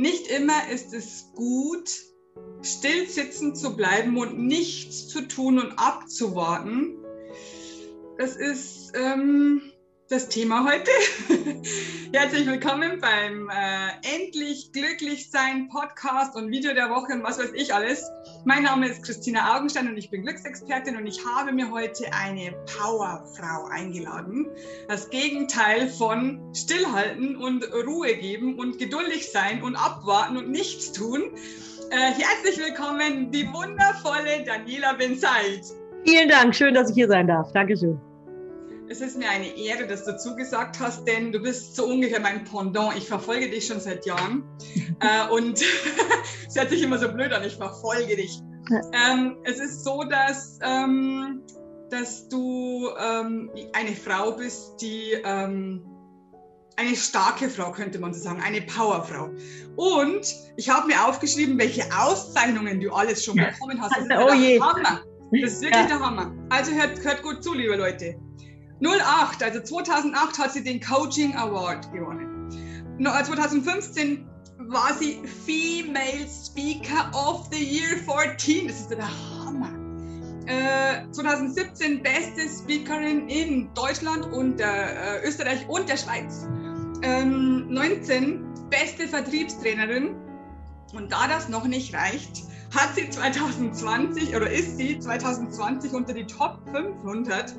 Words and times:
Nicht 0.00 0.28
immer 0.28 0.70
ist 0.72 0.94
es 0.94 1.30
gut, 1.34 1.90
still 2.62 3.06
sitzen 3.06 3.54
zu 3.54 3.76
bleiben 3.76 4.16
und 4.16 4.38
nichts 4.38 5.08
zu 5.08 5.28
tun 5.28 5.58
und 5.58 5.72
abzuwarten. 5.78 6.96
Das 8.16 8.34
ist 8.34 8.92
ähm, 8.94 9.60
das 10.10 10.28
Thema 10.28 10.68
heute. 10.68 10.90
Herzlich 12.12 12.44
willkommen 12.44 13.00
beim 13.00 13.48
äh, 13.48 14.16
Endlich 14.16 14.72
Glücklich 14.72 15.30
Sein 15.30 15.68
Podcast 15.68 16.34
und 16.34 16.50
Video 16.50 16.74
der 16.74 16.90
Woche 16.90 17.12
und 17.12 17.22
was 17.22 17.38
weiß 17.38 17.52
ich 17.54 17.72
alles. 17.72 18.10
Mein 18.44 18.64
Name 18.64 18.88
ist 18.88 19.04
Christina 19.04 19.56
Augenstein 19.56 19.86
und 19.86 19.96
ich 19.96 20.10
bin 20.10 20.22
Glücksexpertin 20.22 20.96
und 20.96 21.06
ich 21.06 21.24
habe 21.24 21.52
mir 21.52 21.70
heute 21.70 22.06
eine 22.12 22.52
Powerfrau 22.76 23.66
eingeladen. 23.70 24.48
Das 24.88 25.10
Gegenteil 25.10 25.88
von 25.88 26.40
Stillhalten 26.56 27.36
und 27.36 27.64
Ruhe 27.72 28.16
geben 28.16 28.58
und 28.58 28.78
geduldig 28.78 29.30
sein 29.30 29.62
und 29.62 29.76
abwarten 29.76 30.36
und 30.36 30.50
nichts 30.50 30.90
tun. 30.90 31.22
Äh, 31.90 31.96
herzlich 31.96 32.58
willkommen, 32.58 33.30
die 33.30 33.46
wundervolle 33.52 34.44
Daniela 34.44 34.94
Benzeit. 34.94 35.62
Vielen 36.04 36.28
Dank, 36.28 36.52
schön, 36.52 36.74
dass 36.74 36.90
ich 36.90 36.96
hier 36.96 37.08
sein 37.08 37.28
darf. 37.28 37.52
Dankeschön. 37.52 38.00
Es 38.90 39.00
ist 39.00 39.16
mir 39.16 39.30
eine 39.30 39.56
Ehre, 39.56 39.86
dass 39.86 40.04
du 40.04 40.18
zugesagt 40.18 40.80
hast, 40.80 41.06
denn 41.06 41.30
du 41.30 41.38
bist 41.38 41.76
so 41.76 41.84
ungefähr 41.86 42.18
mein 42.18 42.42
Pendant. 42.42 42.96
Ich 42.96 43.06
verfolge 43.06 43.48
dich 43.48 43.68
schon 43.68 43.78
seit 43.78 44.04
Jahren. 44.04 44.42
äh, 45.00 45.32
und 45.32 45.62
es 46.48 46.56
hört 46.56 46.70
sich 46.70 46.82
immer 46.82 46.98
so 46.98 47.08
blöd 47.08 47.32
an, 47.32 47.44
ich 47.44 47.54
verfolge 47.54 48.16
dich. 48.16 48.40
Ähm, 48.92 49.36
es 49.44 49.60
ist 49.60 49.84
so, 49.84 50.02
dass, 50.02 50.58
ähm, 50.62 51.40
dass 51.90 52.28
du 52.28 52.88
ähm, 52.98 53.48
eine 53.74 53.94
Frau 53.94 54.32
bist, 54.32 54.78
die 54.80 55.12
ähm, 55.24 55.84
eine 56.76 56.96
starke 56.96 57.48
Frau, 57.48 57.70
könnte 57.70 58.00
man 58.00 58.12
so 58.12 58.20
sagen, 58.20 58.42
eine 58.42 58.60
Powerfrau. 58.62 59.30
Und 59.76 60.34
ich 60.56 60.68
habe 60.68 60.88
mir 60.88 61.06
aufgeschrieben, 61.06 61.56
welche 61.60 61.84
Auszeichnungen 61.96 62.80
du 62.80 62.92
alles 62.92 63.24
schon 63.24 63.36
bekommen 63.36 63.80
hast. 63.80 63.92
Das 63.96 64.04
ist 64.04 64.10
oh 64.18 64.34
je. 64.34 64.60
Hammer. 64.60 65.00
Das 65.30 65.52
ist 65.52 65.62
wirklich 65.62 65.80
ja. 65.80 65.86
der 65.86 66.00
Hammer. 66.00 66.34
Also 66.48 66.72
hört, 66.72 67.04
hört 67.04 67.22
gut 67.22 67.44
zu, 67.44 67.54
liebe 67.54 67.76
Leute. 67.76 68.18
08, 68.82 69.42
also 69.42 69.60
2008 69.60 70.38
hat 70.38 70.52
sie 70.52 70.64
den 70.64 70.80
Coaching 70.80 71.34
Award 71.36 71.92
gewonnen. 71.92 72.48
2015 72.98 74.12
äh, 74.12 74.24
war 74.68 74.94
sie 74.98 75.20
Female 75.46 76.26
Speaker 76.28 77.10
of 77.14 77.48
the 77.50 77.62
Year 77.62 77.96
14. 77.98 78.68
Das 78.68 78.80
ist 78.80 78.90
der 78.90 79.08
Hammer. 79.44 79.70
Äh, 80.46 81.10
2017 81.12 82.02
beste 82.02 82.48
Speakerin 82.48 83.28
in 83.28 83.72
Deutschland 83.74 84.26
und 84.32 84.60
äh, 84.60 85.22
Österreich 85.24 85.68
und 85.68 85.88
der 85.88 85.96
Schweiz. 85.96 86.46
Ähm, 87.02 87.68
19 87.68 88.44
beste 88.70 89.08
Vertriebstrainerin. 89.08 90.16
Und 90.94 91.12
da 91.12 91.28
das 91.28 91.48
noch 91.48 91.66
nicht 91.66 91.94
reicht, 91.94 92.42
hat 92.74 92.94
sie 92.94 93.08
2020 93.08 94.34
oder 94.34 94.50
ist 94.50 94.76
sie 94.76 94.98
2020 94.98 95.92
unter 95.92 96.14
die 96.14 96.26
Top 96.26 96.60
500 96.72 97.54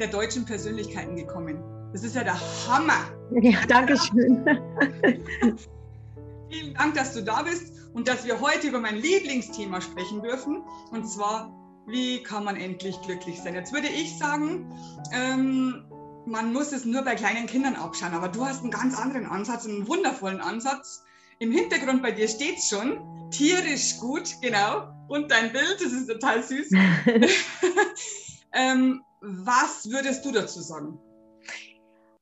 der 0.00 0.08
deutschen 0.08 0.44
Persönlichkeiten 0.46 1.14
gekommen. 1.14 1.62
Das 1.92 2.02
ist 2.02 2.16
ja 2.16 2.24
der 2.24 2.40
Hammer. 2.68 3.10
Ja, 3.42 3.58
danke 3.68 3.96
schön. 3.98 4.44
Vielen 6.50 6.74
Dank, 6.74 6.94
dass 6.94 7.14
du 7.14 7.22
da 7.22 7.42
bist 7.42 7.72
und 7.92 8.08
dass 8.08 8.24
wir 8.24 8.40
heute 8.40 8.68
über 8.68 8.80
mein 8.80 8.96
Lieblingsthema 8.96 9.80
sprechen 9.80 10.22
dürfen. 10.22 10.62
Und 10.90 11.06
zwar, 11.06 11.52
wie 11.86 12.22
kann 12.22 12.44
man 12.44 12.56
endlich 12.56 13.00
glücklich 13.02 13.40
sein? 13.40 13.54
Jetzt 13.54 13.72
würde 13.72 13.88
ich 13.88 14.18
sagen, 14.18 14.72
ähm, 15.12 15.84
man 16.26 16.52
muss 16.52 16.72
es 16.72 16.84
nur 16.84 17.02
bei 17.02 17.14
kleinen 17.14 17.46
Kindern 17.46 17.74
abschauen, 17.74 18.14
aber 18.14 18.28
du 18.28 18.44
hast 18.44 18.62
einen 18.62 18.70
ganz 18.70 18.98
anderen 18.98 19.26
Ansatz, 19.26 19.66
einen 19.66 19.86
wundervollen 19.86 20.40
Ansatz. 20.40 21.04
Im 21.40 21.52
Hintergrund 21.52 22.02
bei 22.02 22.12
dir 22.12 22.28
steht 22.28 22.58
es 22.58 22.68
schon, 22.68 23.00
tierisch 23.30 23.98
gut, 23.98 24.34
genau. 24.40 24.88
Und 25.08 25.30
dein 25.30 25.52
Bild, 25.52 25.76
das 25.82 25.92
ist 25.92 26.08
total 26.08 26.42
süß. 26.42 26.70
ähm, 28.52 29.02
was 29.20 29.90
würdest 29.90 30.24
du 30.24 30.32
dazu 30.32 30.60
sagen? 30.60 30.98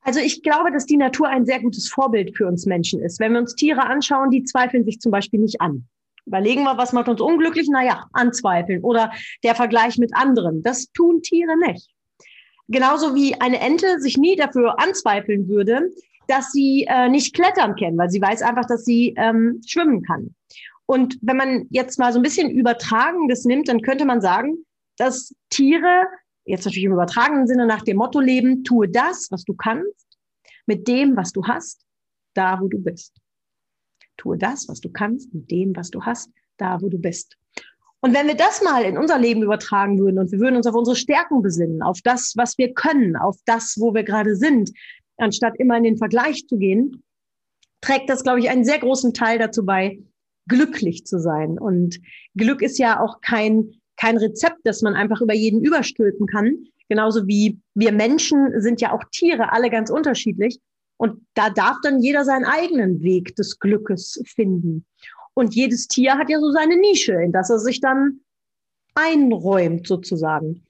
Also 0.03 0.21
ich 0.21 0.43
glaube, 0.43 0.73
dass 0.73 0.87
die 0.87 0.97
Natur 0.97 1.29
ein 1.29 1.45
sehr 1.45 1.61
gutes 1.61 1.89
Vorbild 1.89 2.37
für 2.37 2.47
uns 2.47 2.67
Menschen 2.67 3.03
ist. 3.03 3.21
Wenn 3.21 3.33
wir 3.33 3.41
uns 3.41 3.55
Tiere 3.55 3.83
anschauen, 3.83 4.31
die 4.31 4.45
zweifeln 4.45 4.85
sich 4.85 5.01
zum 5.01 5.13
Beispiel 5.13 5.41
nicht 5.41 5.61
an. 5.61 5.87
Überlegen 6.25 6.63
wir, 6.65 6.77
was 6.77 6.93
macht 6.93 7.09
uns 7.09 7.21
unglücklich? 7.21 7.69
Naja, 7.69 8.07
anzweifeln 8.13 8.83
oder 8.83 9.11
der 9.43 9.55
Vergleich 9.55 9.99
mit 9.99 10.15
anderen. 10.15 10.63
Das 10.63 10.87
tun 10.93 11.23
Tiere 11.23 11.57
nicht. 11.59 11.91
Genauso 12.69 13.15
wie 13.15 13.41
eine 13.41 13.61
Ente 13.61 13.99
sich 14.01 14.19
nie 14.19 14.37
dafür 14.37 14.79
anzweifeln 14.79 15.49
würde, 15.49 15.91
dass 16.27 16.53
sie 16.53 16.87
äh, 16.89 17.09
nicht 17.09 17.35
klettern 17.35 17.77
kann, 17.77 17.97
weil 17.97 18.11
sie 18.11 18.21
weiß 18.21 18.43
einfach, 18.43 18.67
dass 18.67 18.85
sie 18.85 19.15
ähm, 19.17 19.61
schwimmen 19.67 20.03
kann. 20.03 20.35
Und 20.85 21.19
wenn 21.23 21.37
man 21.39 21.67
jetzt 21.71 21.99
mal 21.99 22.13
so 22.13 22.19
ein 22.19 22.23
bisschen 22.23 22.51
Übertragendes 22.51 23.45
nimmt, 23.45 23.69
dann 23.69 23.81
könnte 23.81 24.05
man 24.05 24.21
sagen, 24.21 24.59
dass 24.99 25.35
Tiere 25.49 26.07
jetzt 26.49 26.65
natürlich 26.65 26.85
im 26.85 26.93
übertragenen 26.93 27.47
Sinne 27.47 27.67
nach 27.67 27.83
dem 27.83 27.99
Motto 27.99 28.21
leben, 28.21 28.65
tue 28.65 28.89
das, 28.89 29.29
was 29.31 29.45
du 29.45 29.55
kannst, 29.55 30.07
mit 30.67 30.89
dem, 30.89 31.17
was 31.17 31.33
du 31.33 31.45
hast, 31.45 31.85
da, 32.35 32.61
wo 32.61 32.69
du 32.69 32.79
bist. 32.79 33.17
Tue 34.17 34.37
das, 34.39 34.69
was 34.69 34.81
du 34.81 34.91
kannst, 34.91 35.33
mit 35.33 35.51
dem, 35.51 35.77
was 35.77 35.91
du 35.91 36.03
hast, 36.03 36.31
da, 36.57 36.81
wo 36.81 36.89
du 36.89 36.99
bist. 36.99 37.37
Und 38.01 38.15
wenn 38.15 38.27
wir 38.27 38.37
das 38.37 38.63
mal 38.63 38.85
in 38.85 38.97
unser 38.97 39.19
Leben 39.19 39.43
übertragen 39.43 39.99
würden 39.99 40.19
und 40.19 40.31
wir 40.31 40.39
würden 40.39 40.57
uns 40.57 40.67
auf 40.67 40.75
unsere 40.75 40.97
Stärken 40.97 41.43
besinnen, 41.43 41.83
auf 41.83 42.01
das, 42.03 42.35
was 42.37 42.57
wir 42.57 42.73
können, 42.73 43.17
auf 43.17 43.37
das, 43.45 43.77
wo 43.79 43.93
wir 43.93 44.05
gerade 44.05 44.37
sind, 44.37 44.71
anstatt 45.17 45.55
immer 45.59 45.77
in 45.77 45.85
den 45.85 45.99
Vergleich 45.99 46.47
zu 46.47 46.59
gehen, 46.59 47.03
trägt 47.81 48.09
das, 48.09 48.23
glaube 48.23 48.41
ich, 48.41 48.51
einen 48.51 48.65
sehr 48.65 48.79
großen 48.79 49.15
Teil 49.15 49.39
dazu 49.39 49.65
bei, 49.65 49.99
glücklich 50.47 51.05
zu 51.05 51.21
sein. 51.21 51.59
Und 51.59 51.99
Glück 52.37 52.63
ist 52.63 52.79
ja 52.79 53.01
auch 53.01 53.21
kein 53.21 53.78
kein 53.99 54.17
Rezept, 54.17 54.61
das 54.65 54.83
man 54.83 54.95
einfach 54.95 55.21
über 55.21 55.35
jeden 55.35 55.63
überstülpen 55.63 56.27
kann. 56.27 56.65
Genauso 56.89 57.27
wie 57.27 57.61
wir 57.75 57.93
Menschen 57.93 58.61
sind 58.61 58.81
ja 58.81 58.93
auch 58.93 59.05
Tiere, 59.11 59.53
alle 59.53 59.71
ganz 59.71 59.91
unterschiedlich. 59.91 60.59
Und 60.97 61.21
da 61.35 61.51
darf 61.51 61.77
dann 61.83 62.01
jeder 62.01 62.25
seinen 62.25 62.45
eigenen 62.45 63.03
Weg 63.03 63.37
des 63.37 63.59
Glückes 63.59 64.21
finden. 64.27 64.87
Und 65.35 65.55
jedes 65.55 65.87
Tier 65.87 66.15
hat 66.15 66.31
ja 66.31 66.41
so 66.41 66.51
seine 66.51 66.77
Nische, 66.77 67.13
in 67.13 67.33
das 67.33 67.51
er 67.51 67.59
sich 67.59 67.81
dann 67.81 68.21
einräumt 68.95 69.87
sozusagen. 69.87 70.65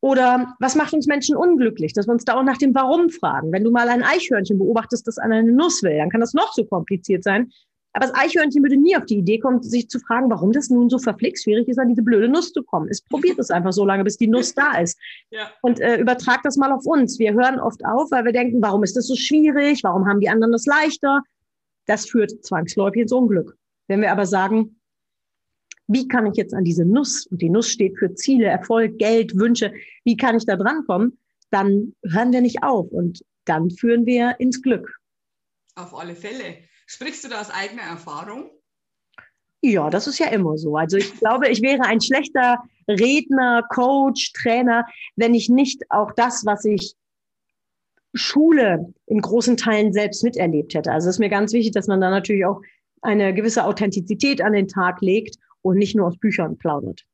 Oder 0.00 0.54
was 0.60 0.76
macht 0.76 0.94
uns 0.94 1.06
Menschen 1.06 1.36
unglücklich? 1.36 1.92
Dass 1.92 2.06
wir 2.06 2.12
uns 2.12 2.24
da 2.24 2.34
auch 2.34 2.44
nach 2.44 2.58
dem 2.58 2.74
Warum 2.74 3.10
fragen. 3.10 3.52
Wenn 3.52 3.64
du 3.64 3.70
mal 3.70 3.88
ein 3.88 4.02
Eichhörnchen 4.02 4.58
beobachtest, 4.58 5.06
das 5.06 5.18
an 5.18 5.32
eine 5.32 5.52
Nuss 5.52 5.82
will, 5.82 5.96
dann 5.98 6.10
kann 6.10 6.20
das 6.20 6.32
noch 6.32 6.52
so 6.52 6.64
kompliziert 6.64 7.24
sein. 7.24 7.50
Aber 7.96 8.08
das 8.08 8.14
Eichhörnchen 8.14 8.62
würde 8.62 8.76
nie 8.76 8.94
auf 8.94 9.06
die 9.06 9.16
Idee 9.16 9.38
kommen, 9.38 9.62
sich 9.62 9.88
zu 9.88 9.98
fragen, 9.98 10.28
warum 10.28 10.52
das 10.52 10.68
nun 10.68 10.90
so 10.90 10.98
verflixt 10.98 11.44
schwierig 11.44 11.66
ist, 11.66 11.78
an 11.78 11.88
diese 11.88 12.02
blöde 12.02 12.28
Nuss 12.28 12.52
zu 12.52 12.62
kommen. 12.62 12.88
Es 12.90 13.00
probiert 13.00 13.38
es 13.38 13.50
einfach 13.50 13.72
so 13.72 13.86
lange, 13.86 14.04
bis 14.04 14.18
die 14.18 14.26
Nuss 14.26 14.52
da 14.52 14.78
ist. 14.78 14.98
Ja. 15.30 15.50
Und 15.62 15.80
äh, 15.80 15.96
übertragt 15.96 16.44
das 16.44 16.58
mal 16.58 16.72
auf 16.72 16.84
uns. 16.84 17.18
Wir 17.18 17.32
hören 17.32 17.58
oft 17.58 17.82
auf, 17.86 18.10
weil 18.10 18.26
wir 18.26 18.32
denken, 18.32 18.60
warum 18.60 18.82
ist 18.82 18.96
das 18.98 19.06
so 19.06 19.16
schwierig? 19.16 19.82
Warum 19.82 20.06
haben 20.06 20.20
die 20.20 20.28
anderen 20.28 20.52
das 20.52 20.66
leichter? 20.66 21.22
Das 21.86 22.04
führt 22.04 22.44
zwangsläufig 22.44 23.00
ins 23.00 23.12
Unglück. 23.12 23.56
Wenn 23.88 24.02
wir 24.02 24.12
aber 24.12 24.26
sagen, 24.26 24.78
wie 25.86 26.06
kann 26.06 26.26
ich 26.26 26.36
jetzt 26.36 26.52
an 26.52 26.64
diese 26.64 26.84
Nuss, 26.84 27.26
und 27.28 27.40
die 27.40 27.48
Nuss 27.48 27.70
steht 27.70 27.96
für 27.96 28.14
Ziele, 28.14 28.44
Erfolg, 28.44 28.98
Geld, 28.98 29.38
Wünsche, 29.38 29.72
wie 30.04 30.18
kann 30.18 30.36
ich 30.36 30.44
da 30.44 30.56
drankommen? 30.56 31.18
Dann 31.50 31.94
hören 32.04 32.30
wir 32.32 32.42
nicht 32.42 32.62
auf 32.62 32.90
und 32.90 33.24
dann 33.46 33.70
führen 33.70 34.04
wir 34.04 34.38
ins 34.38 34.60
Glück. 34.60 34.98
Auf 35.76 35.98
alle 35.98 36.14
Fälle. 36.14 36.58
Sprichst 36.86 37.24
du 37.24 37.28
da 37.28 37.40
aus 37.40 37.50
eigener 37.50 37.82
Erfahrung? 37.82 38.50
Ja, 39.60 39.90
das 39.90 40.06
ist 40.06 40.18
ja 40.18 40.28
immer 40.28 40.56
so. 40.56 40.76
Also 40.76 40.96
ich 40.96 41.18
glaube, 41.18 41.48
ich 41.48 41.60
wäre 41.60 41.82
ein 41.82 42.00
schlechter 42.00 42.62
Redner, 42.88 43.64
Coach, 43.68 44.32
Trainer, 44.32 44.86
wenn 45.16 45.34
ich 45.34 45.48
nicht 45.48 45.82
auch 45.90 46.12
das, 46.12 46.46
was 46.46 46.64
ich 46.64 46.94
Schule 48.14 48.94
in 49.06 49.20
großen 49.20 49.56
Teilen 49.56 49.92
selbst 49.92 50.22
miterlebt 50.22 50.74
hätte. 50.74 50.92
Also 50.92 51.08
es 51.08 51.16
ist 51.16 51.20
mir 51.20 51.28
ganz 51.28 51.52
wichtig, 51.52 51.72
dass 51.72 51.88
man 51.88 52.00
da 52.00 52.10
natürlich 52.10 52.46
auch 52.46 52.62
eine 53.02 53.34
gewisse 53.34 53.64
Authentizität 53.64 54.40
an 54.40 54.52
den 54.52 54.68
Tag 54.68 55.00
legt 55.00 55.36
und 55.62 55.76
nicht 55.76 55.96
nur 55.96 56.06
aus 56.06 56.18
Büchern 56.18 56.56
plaudert. 56.56 57.04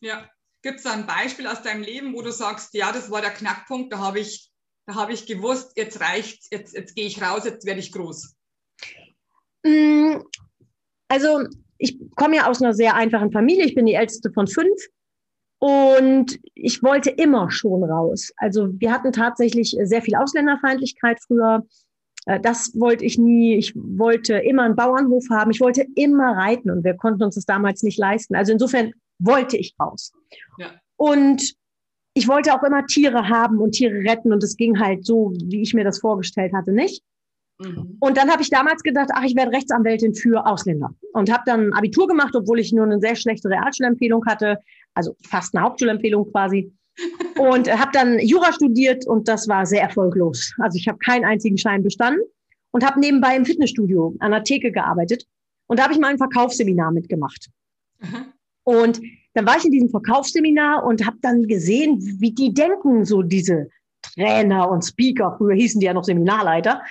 Ja. 0.00 0.28
Gibt 0.62 0.78
es 0.78 0.84
da 0.84 0.92
ein 0.92 1.06
Beispiel 1.06 1.48
aus 1.48 1.62
deinem 1.62 1.82
Leben, 1.82 2.14
wo 2.14 2.22
du 2.22 2.30
sagst, 2.30 2.72
ja, 2.74 2.92
das 2.92 3.10
war 3.10 3.20
der 3.20 3.32
Knackpunkt, 3.32 3.92
da 3.92 3.98
habe 3.98 4.20
ich, 4.20 4.52
da 4.86 5.08
ich 5.08 5.26
gewusst, 5.26 5.72
jetzt 5.76 6.00
reicht's, 6.00 6.48
jetzt, 6.52 6.74
jetzt 6.74 6.94
gehe 6.94 7.06
ich 7.06 7.20
raus, 7.20 7.44
jetzt 7.44 7.66
werde 7.66 7.80
ich 7.80 7.90
groß. 7.90 8.36
Mm, 9.64 10.22
also 11.08 11.44
ich 11.78 11.98
komme 12.16 12.36
ja 12.36 12.48
aus 12.48 12.62
einer 12.62 12.74
sehr 12.74 12.94
einfachen 12.94 13.32
Familie. 13.32 13.64
Ich 13.64 13.74
bin 13.74 13.86
die 13.86 13.94
älteste 13.94 14.30
von 14.32 14.46
fünf. 14.46 14.80
Und 15.58 16.40
ich 16.54 16.82
wollte 16.82 17.10
immer 17.10 17.50
schon 17.50 17.84
raus. 17.84 18.32
Also 18.36 18.68
wir 18.80 18.90
hatten 18.90 19.12
tatsächlich 19.12 19.76
sehr 19.82 20.02
viel 20.02 20.16
Ausländerfeindlichkeit 20.16 21.20
früher. 21.24 21.64
Äh, 22.26 22.40
das 22.40 22.72
wollte 22.74 23.04
ich 23.04 23.18
nie. 23.18 23.56
Ich 23.56 23.72
wollte 23.76 24.34
immer 24.34 24.64
einen 24.64 24.74
Bauernhof 24.74 25.24
haben. 25.30 25.52
Ich 25.52 25.60
wollte 25.60 25.86
immer 25.94 26.36
reiten 26.36 26.70
und 26.70 26.82
wir 26.82 26.94
konnten 26.94 27.22
uns 27.22 27.36
das 27.36 27.44
damals 27.44 27.82
nicht 27.84 27.98
leisten. 27.98 28.34
Also 28.34 28.52
insofern 28.52 28.92
wollte 29.20 29.56
ich 29.56 29.74
raus. 29.78 30.12
Ja. 30.58 30.72
Und 30.96 31.54
ich 32.14 32.28
wollte 32.28 32.54
auch 32.54 32.62
immer 32.62 32.86
Tiere 32.86 33.28
haben 33.28 33.58
und 33.58 33.72
Tiere 33.72 34.00
retten 34.00 34.32
und 34.32 34.42
es 34.42 34.56
ging 34.56 34.78
halt 34.78 35.06
so, 35.06 35.32
wie 35.44 35.62
ich 35.62 35.74
mir 35.74 35.84
das 35.84 36.00
vorgestellt 36.00 36.52
hatte, 36.52 36.72
nicht. 36.72 37.02
Mhm. 37.62 37.96
Und 38.00 38.16
dann 38.16 38.30
habe 38.30 38.42
ich 38.42 38.50
damals 38.50 38.82
gedacht, 38.82 39.10
ach, 39.12 39.24
ich 39.24 39.34
werde 39.34 39.52
Rechtsanwältin 39.52 40.14
für 40.14 40.46
Ausländer. 40.46 40.90
Und 41.12 41.32
habe 41.32 41.42
dann 41.46 41.72
Abitur 41.72 42.06
gemacht, 42.06 42.34
obwohl 42.34 42.58
ich 42.58 42.72
nur 42.72 42.84
eine 42.84 43.00
sehr 43.00 43.16
schlechte 43.16 43.48
Realschulempfehlung 43.48 44.24
hatte, 44.26 44.58
also 44.94 45.16
fast 45.28 45.54
eine 45.54 45.64
Hauptschulempfehlung 45.64 46.30
quasi. 46.30 46.72
und 47.38 47.70
habe 47.72 47.90
dann 47.92 48.18
Jura 48.18 48.52
studiert 48.52 49.06
und 49.06 49.26
das 49.26 49.48
war 49.48 49.64
sehr 49.64 49.80
erfolglos. 49.80 50.52
Also 50.58 50.76
ich 50.76 50.88
habe 50.88 50.98
keinen 50.98 51.24
einzigen 51.24 51.56
Schein 51.56 51.82
bestanden 51.82 52.22
und 52.70 52.84
habe 52.84 53.00
nebenbei 53.00 53.34
im 53.34 53.46
Fitnessstudio 53.46 54.14
an 54.18 54.32
der 54.32 54.44
Theke 54.44 54.72
gearbeitet. 54.72 55.26
Und 55.68 55.78
da 55.78 55.84
habe 55.84 55.94
ich 55.94 55.98
mal 55.98 56.08
ein 56.08 56.18
Verkaufsseminar 56.18 56.92
mitgemacht. 56.92 57.48
Mhm. 58.00 58.26
Und 58.64 59.00
dann 59.34 59.46
war 59.46 59.56
ich 59.56 59.64
in 59.64 59.70
diesem 59.70 59.88
Verkaufsseminar 59.88 60.84
und 60.84 61.06
habe 61.06 61.16
dann 61.22 61.48
gesehen, 61.48 61.98
wie 62.20 62.32
die 62.32 62.52
denken, 62.52 63.04
so 63.04 63.22
diese 63.22 63.70
Trainer 64.02 64.68
und 64.68 64.82
Speaker. 64.82 65.34
Früher 65.38 65.54
hießen 65.54 65.80
die 65.80 65.86
ja 65.86 65.94
noch 65.94 66.04
Seminarleiter. 66.04 66.82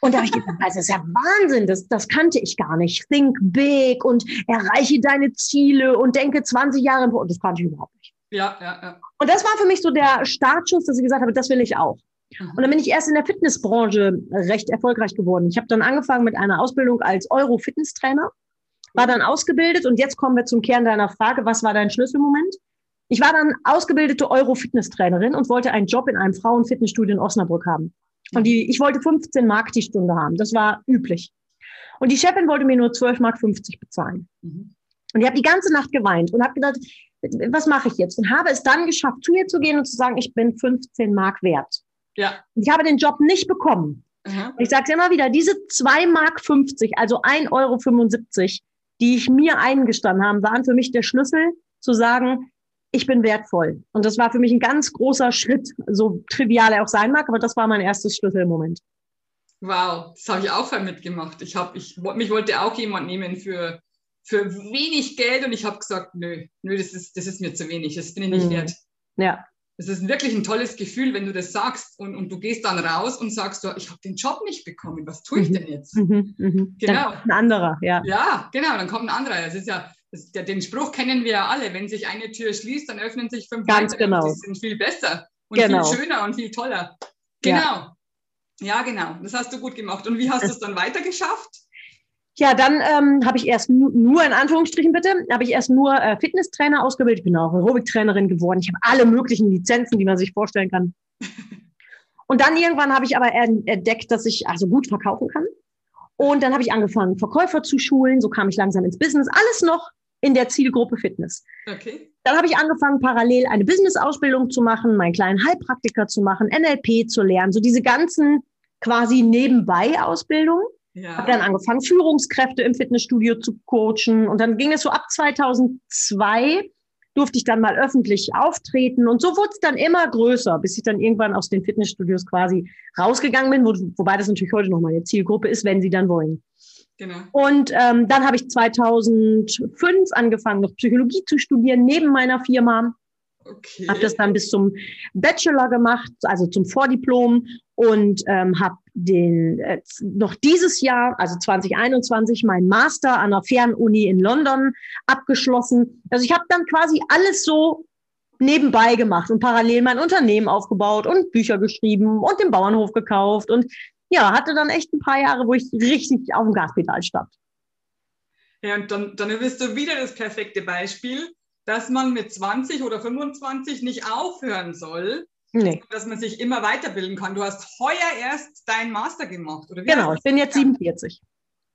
Und 0.00 0.14
da 0.14 0.18
habe 0.18 0.26
ich 0.26 0.32
gedacht, 0.32 0.56
das 0.60 0.76
ist 0.76 0.88
ja 0.88 1.02
Wahnsinn, 1.02 1.66
das, 1.66 1.86
das 1.88 2.08
kannte 2.08 2.38
ich 2.38 2.56
gar 2.56 2.76
nicht. 2.76 3.06
Think 3.10 3.36
big 3.40 4.04
und 4.04 4.24
erreiche 4.48 4.98
deine 5.00 5.32
Ziele 5.34 5.98
und 5.98 6.16
denke 6.16 6.42
20 6.42 6.82
Jahre 6.82 7.04
im 7.04 7.28
Das 7.28 7.38
kannte 7.38 7.62
ich 7.62 7.68
überhaupt 7.68 7.94
nicht. 7.96 8.14
Ja, 8.30 8.56
ja, 8.60 8.78
ja. 8.82 9.00
Und 9.18 9.28
das 9.28 9.44
war 9.44 9.50
für 9.58 9.66
mich 9.66 9.82
so 9.82 9.90
der 9.90 10.24
Startschuss, 10.24 10.86
dass 10.86 10.96
ich 10.96 11.02
gesagt 11.02 11.20
habe, 11.20 11.32
das 11.32 11.50
will 11.50 11.60
ich 11.60 11.76
auch. 11.76 11.98
Mhm. 12.38 12.50
Und 12.50 12.62
dann 12.62 12.70
bin 12.70 12.78
ich 12.78 12.88
erst 12.88 13.08
in 13.08 13.14
der 13.14 13.26
Fitnessbranche 13.26 14.18
recht 14.30 14.70
erfolgreich 14.70 15.14
geworden. 15.14 15.48
Ich 15.48 15.56
habe 15.56 15.66
dann 15.66 15.82
angefangen 15.82 16.24
mit 16.24 16.36
einer 16.36 16.60
Ausbildung 16.60 17.02
als 17.02 17.30
Euro-Fitnesstrainer, 17.30 18.30
war 18.94 19.06
dann 19.06 19.22
ausgebildet 19.22 19.86
und 19.86 19.98
jetzt 19.98 20.16
kommen 20.16 20.36
wir 20.36 20.44
zum 20.44 20.62
Kern 20.62 20.84
deiner 20.84 21.08
Frage, 21.08 21.44
was 21.44 21.62
war 21.62 21.74
dein 21.74 21.90
Schlüsselmoment? 21.90 22.56
Ich 23.08 23.20
war 23.20 23.32
dann 23.32 23.54
ausgebildete 23.64 24.30
Euro-Fitnesstrainerin 24.30 25.34
und 25.34 25.48
wollte 25.48 25.72
einen 25.72 25.86
Job 25.86 26.08
in 26.08 26.16
einem 26.16 26.34
Frauenfitnessstudio 26.34 27.14
in 27.14 27.20
Osnabrück 27.20 27.66
haben. 27.66 27.92
Und 28.34 28.44
die, 28.44 28.70
ich 28.70 28.78
wollte 28.80 29.00
15 29.00 29.46
Mark 29.46 29.72
die 29.72 29.82
Stunde 29.82 30.14
haben. 30.14 30.36
Das 30.36 30.52
war 30.52 30.82
üblich. 30.86 31.32
Und 31.98 32.12
die 32.12 32.16
Chefin 32.16 32.48
wollte 32.48 32.64
mir 32.64 32.76
nur 32.76 32.92
12 32.92 33.20
Mark 33.20 33.38
50 33.38 33.80
bezahlen. 33.80 34.28
Mhm. 34.42 34.74
Und 35.12 35.20
ich 35.20 35.26
habe 35.26 35.36
die 35.36 35.42
ganze 35.42 35.72
Nacht 35.72 35.90
geweint 35.92 36.32
und 36.32 36.42
habe 36.42 36.54
gedacht, 36.54 36.78
was 37.50 37.66
mache 37.66 37.88
ich 37.88 37.98
jetzt? 37.98 38.18
Und 38.18 38.30
habe 38.30 38.50
es 38.50 38.62
dann 38.62 38.86
geschafft, 38.86 39.22
zu 39.22 39.34
ihr 39.34 39.46
zu 39.46 39.58
gehen 39.58 39.78
und 39.78 39.84
zu 39.84 39.96
sagen, 39.96 40.16
ich 40.16 40.32
bin 40.32 40.56
15 40.56 41.12
Mark 41.12 41.42
wert. 41.42 41.82
Ja. 42.16 42.44
Und 42.54 42.62
ich 42.62 42.72
habe 42.72 42.84
den 42.84 42.96
Job 42.96 43.20
nicht 43.20 43.46
bekommen. 43.46 44.04
Mhm. 44.26 44.52
Ich 44.58 44.70
sage 44.70 44.84
es 44.86 44.94
immer 44.94 45.10
wieder, 45.10 45.28
diese 45.28 45.54
2 45.68 46.06
Mark 46.06 46.40
50, 46.40 46.92
also 46.96 47.20
1,75 47.22 47.50
Euro, 47.52 47.78
die 49.00 49.16
ich 49.16 49.28
mir 49.28 49.58
eingestanden 49.58 50.24
habe, 50.24 50.42
waren 50.42 50.64
für 50.64 50.74
mich 50.74 50.92
der 50.92 51.02
Schlüssel 51.02 51.52
zu 51.80 51.92
sagen, 51.92 52.50
ich 52.92 53.06
bin 53.06 53.22
wertvoll. 53.22 53.82
Und 53.92 54.04
das 54.04 54.18
war 54.18 54.30
für 54.32 54.38
mich 54.38 54.52
ein 54.52 54.58
ganz 54.58 54.92
großer 54.92 55.32
Schritt, 55.32 55.68
so 55.86 56.24
trivial 56.30 56.72
er 56.72 56.82
auch 56.82 56.88
sein 56.88 57.12
mag, 57.12 57.28
aber 57.28 57.38
das 57.38 57.56
war 57.56 57.66
mein 57.66 57.80
erstes 57.80 58.16
Schlüsselmoment. 58.16 58.80
Wow, 59.60 60.14
das 60.14 60.28
habe 60.28 60.44
ich 60.44 60.50
auch 60.50 60.72
mitgemacht. 60.80 61.42
Ich 61.42 61.54
habe, 61.54 61.76
ich, 61.76 61.98
mich 61.98 62.30
wollte 62.30 62.60
auch 62.60 62.76
jemand 62.78 63.06
nehmen 63.06 63.36
für, 63.36 63.80
für 64.22 64.50
wenig 64.54 65.16
Geld 65.16 65.44
und 65.44 65.52
ich 65.52 65.64
habe 65.64 65.78
gesagt, 65.78 66.14
nö, 66.14 66.46
nö, 66.62 66.76
das 66.76 66.92
ist, 66.92 67.16
das 67.16 67.26
ist 67.26 67.40
mir 67.40 67.54
zu 67.54 67.68
wenig, 67.68 67.94
das 67.94 68.14
bin 68.14 68.24
ich 68.24 68.30
nicht 68.30 68.46
mhm. 68.46 68.50
wert. 68.50 68.74
Ja. 69.16 69.44
Es 69.76 69.88
ist 69.88 70.06
wirklich 70.06 70.34
ein 70.34 70.44
tolles 70.44 70.76
Gefühl, 70.76 71.14
wenn 71.14 71.24
du 71.24 71.32
das 71.32 71.52
sagst 71.52 71.98
und, 71.98 72.14
und 72.14 72.30
du 72.30 72.38
gehst 72.38 72.66
dann 72.66 72.78
raus 72.78 73.16
und 73.16 73.32
sagst, 73.32 73.64
ich 73.76 73.88
habe 73.88 74.00
den 74.04 74.14
Job 74.14 74.40
nicht 74.44 74.64
bekommen, 74.64 75.06
was 75.06 75.22
tue 75.22 75.40
ich 75.40 75.48
mhm. 75.48 75.54
denn 75.54 75.66
jetzt? 75.68 75.96
Mhm, 75.96 76.34
mhm. 76.36 76.76
Genau. 76.78 77.10
ein 77.10 77.30
anderer, 77.30 77.78
ja. 77.80 78.02
Ja, 78.04 78.50
genau, 78.52 78.76
dann 78.76 78.88
kommt 78.88 79.04
ein 79.04 79.16
anderer. 79.16 79.42
Das 79.42 79.54
ist 79.54 79.68
ja, 79.68 79.90
das, 80.12 80.32
den 80.32 80.60
Spruch 80.60 80.92
kennen 80.92 81.24
wir 81.24 81.32
ja 81.32 81.46
alle, 81.48 81.72
wenn 81.72 81.88
sich 81.88 82.08
eine 82.08 82.32
Tür 82.32 82.52
schließt, 82.52 82.88
dann 82.88 82.98
öffnen 82.98 83.30
sich 83.30 83.48
fünf 83.48 83.66
Ganz 83.66 83.92
weitere 83.92 84.04
genau. 84.04 84.26
die 84.26 84.34
sind 84.34 84.58
viel 84.58 84.76
besser 84.76 85.28
und 85.48 85.58
genau. 85.58 85.84
viel 85.84 85.98
schöner 85.98 86.24
und 86.24 86.34
viel 86.34 86.50
toller. 86.50 86.96
Genau. 87.42 87.58
Ja. 87.58 87.96
ja. 88.60 88.82
genau. 88.82 89.16
Das 89.22 89.34
hast 89.34 89.52
du 89.52 89.60
gut 89.60 89.76
gemacht. 89.76 90.06
Und 90.06 90.18
wie 90.18 90.30
hast 90.30 90.42
du 90.42 90.48
es 90.48 90.58
dann 90.58 90.76
weiter 90.76 91.00
geschafft? 91.00 91.60
Ja, 92.36 92.54
dann 92.54 92.80
ähm, 92.80 93.26
habe 93.26 93.36
ich 93.36 93.46
erst 93.46 93.68
nur, 93.68 94.24
in 94.24 94.32
Anführungsstrichen 94.32 94.92
bitte, 94.92 95.26
habe 95.30 95.44
ich 95.44 95.50
erst 95.50 95.68
nur 95.68 95.94
äh, 95.94 96.16
Fitnesstrainer 96.18 96.84
ausgebildet. 96.84 97.20
Ich 97.20 97.24
bin 97.24 97.36
auch 97.36 97.52
Aerobic-Trainerin 97.52 98.28
geworden. 98.28 98.60
Ich 98.62 98.68
habe 98.68 98.78
alle 98.80 99.04
möglichen 99.04 99.50
Lizenzen, 99.50 99.98
die 99.98 100.04
man 100.04 100.16
sich 100.16 100.32
vorstellen 100.32 100.70
kann. 100.70 100.94
Und 102.26 102.40
dann 102.40 102.56
irgendwann 102.56 102.94
habe 102.94 103.04
ich 103.04 103.16
aber 103.16 103.32
entdeckt, 103.34 104.10
dass 104.10 104.24
ich 104.24 104.46
also 104.46 104.68
gut 104.68 104.86
verkaufen 104.86 105.28
kann. 105.28 105.44
Und 106.16 106.42
dann 106.42 106.52
habe 106.52 106.62
ich 106.62 106.72
angefangen, 106.72 107.18
Verkäufer 107.18 107.62
zu 107.62 107.78
schulen. 107.78 108.20
So 108.20 108.28
kam 108.28 108.48
ich 108.48 108.56
langsam 108.56 108.84
ins 108.84 108.98
Business. 108.98 109.26
Alles 109.32 109.62
noch 109.62 109.90
in 110.20 110.34
der 110.34 110.48
Zielgruppe 110.48 110.96
Fitness. 110.96 111.44
Okay. 111.70 112.12
Dann 112.24 112.36
habe 112.36 112.46
ich 112.46 112.56
angefangen, 112.56 113.00
parallel 113.00 113.46
eine 113.46 113.64
Business-Ausbildung 113.64 114.50
zu 114.50 114.62
machen, 114.62 114.96
meinen 114.96 115.12
kleinen 115.12 115.44
Heilpraktiker 115.44 116.06
zu 116.06 116.20
machen, 116.20 116.48
NLP 116.48 117.08
zu 117.08 117.22
lernen. 117.22 117.52
So 117.52 117.60
diese 117.60 117.80
ganzen 117.80 118.40
quasi 118.80 119.22
nebenbei 119.22 120.00
Ausbildungen. 120.00 120.64
Ja. 120.94 121.16
Habe 121.16 121.32
dann 121.32 121.40
angefangen, 121.40 121.80
Führungskräfte 121.80 122.62
im 122.62 122.74
Fitnessstudio 122.74 123.36
zu 123.36 123.58
coachen. 123.66 124.28
Und 124.28 124.40
dann 124.40 124.56
ging 124.58 124.72
es 124.72 124.82
so 124.82 124.90
ab 124.90 125.04
2002 125.08 126.70
durfte 127.14 127.38
ich 127.38 127.44
dann 127.44 127.60
mal 127.60 127.76
öffentlich 127.76 128.30
auftreten. 128.34 129.08
Und 129.08 129.20
so 129.20 129.36
wurde 129.36 129.50
es 129.52 129.60
dann 129.60 129.76
immer 129.76 130.08
größer, 130.08 130.58
bis 130.58 130.76
ich 130.76 130.84
dann 130.84 131.00
irgendwann 131.00 131.34
aus 131.34 131.48
den 131.48 131.64
Fitnessstudios 131.64 132.24
quasi 132.24 132.70
rausgegangen 132.98 133.50
bin, 133.50 133.64
wo, 133.64 133.72
wobei 133.96 134.16
das 134.16 134.28
natürlich 134.28 134.52
heute 134.52 134.70
noch 134.70 134.80
meine 134.80 135.02
Zielgruppe 135.02 135.48
ist, 135.48 135.64
wenn 135.64 135.82
sie 135.82 135.90
dann 135.90 136.08
wollen. 136.08 136.42
Genau. 137.00 137.16
Und 137.32 137.72
ähm, 137.72 138.08
dann 138.08 138.26
habe 138.26 138.36
ich 138.36 138.50
2005 138.50 140.10
angefangen, 140.12 140.60
noch 140.60 140.76
Psychologie 140.76 141.24
zu 141.24 141.38
studieren, 141.38 141.86
neben 141.86 142.12
meiner 142.12 142.44
Firma. 142.44 142.94
Okay. 143.42 143.88
Habe 143.88 144.00
das 144.00 144.16
dann 144.16 144.34
bis 144.34 144.50
zum 144.50 144.74
Bachelor 145.14 145.70
gemacht, 145.70 146.12
also 146.24 146.46
zum 146.46 146.66
Vordiplom 146.66 147.46
und 147.74 148.22
ähm, 148.26 148.60
habe 148.60 148.74
den 148.92 149.60
äh, 149.60 149.80
noch 150.02 150.34
dieses 150.34 150.82
Jahr, 150.82 151.14
also 151.18 151.38
2021, 151.38 152.44
meinen 152.44 152.68
Master 152.68 153.18
an 153.18 153.30
der 153.30 153.42
Fernuni 153.44 154.04
in 154.04 154.20
London 154.20 154.74
abgeschlossen. 155.06 156.02
Also 156.10 156.26
ich 156.26 156.32
habe 156.32 156.44
dann 156.50 156.66
quasi 156.66 157.00
alles 157.08 157.44
so 157.44 157.86
nebenbei 158.38 158.94
gemacht 158.96 159.30
und 159.30 159.40
parallel 159.40 159.80
mein 159.80 159.98
Unternehmen 159.98 160.48
aufgebaut 160.48 161.06
und 161.06 161.30
Bücher 161.30 161.56
geschrieben 161.56 162.18
und 162.18 162.38
den 162.40 162.50
Bauernhof 162.50 162.92
gekauft 162.92 163.50
und 163.50 163.72
ja, 164.10 164.32
hatte 164.32 164.54
dann 164.54 164.68
echt 164.68 164.92
ein 164.92 164.98
paar 164.98 165.20
Jahre, 165.20 165.46
wo 165.46 165.54
ich 165.54 165.70
richtig 165.72 166.34
auf 166.34 166.44
dem 166.44 166.52
Gaspedal 166.52 167.02
stand. 167.02 167.32
Ja, 168.62 168.74
und 168.74 168.90
dann, 168.90 169.16
dann 169.16 169.38
bist 169.38 169.60
du 169.60 169.74
wieder 169.74 169.94
das 169.96 170.14
perfekte 170.14 170.62
Beispiel 170.62 171.34
dass 171.70 171.88
man 171.88 172.12
mit 172.12 172.32
20 172.32 172.82
oder 172.82 173.00
25 173.00 173.82
nicht 173.82 174.10
aufhören 174.10 174.74
soll, 174.74 175.26
nee. 175.52 175.82
dass 175.90 176.06
man 176.06 176.18
sich 176.18 176.40
immer 176.40 176.62
weiterbilden 176.62 177.16
kann. 177.16 177.34
Du 177.34 177.42
hast 177.42 177.78
heuer 177.78 178.20
erst 178.20 178.68
deinen 178.68 178.92
Master 178.92 179.26
gemacht, 179.26 179.70
oder 179.70 179.82
wie? 179.82 179.86
Genau, 179.86 180.12
ich 180.12 180.22
bin 180.22 180.36
jetzt 180.36 180.54
47. 180.54 181.20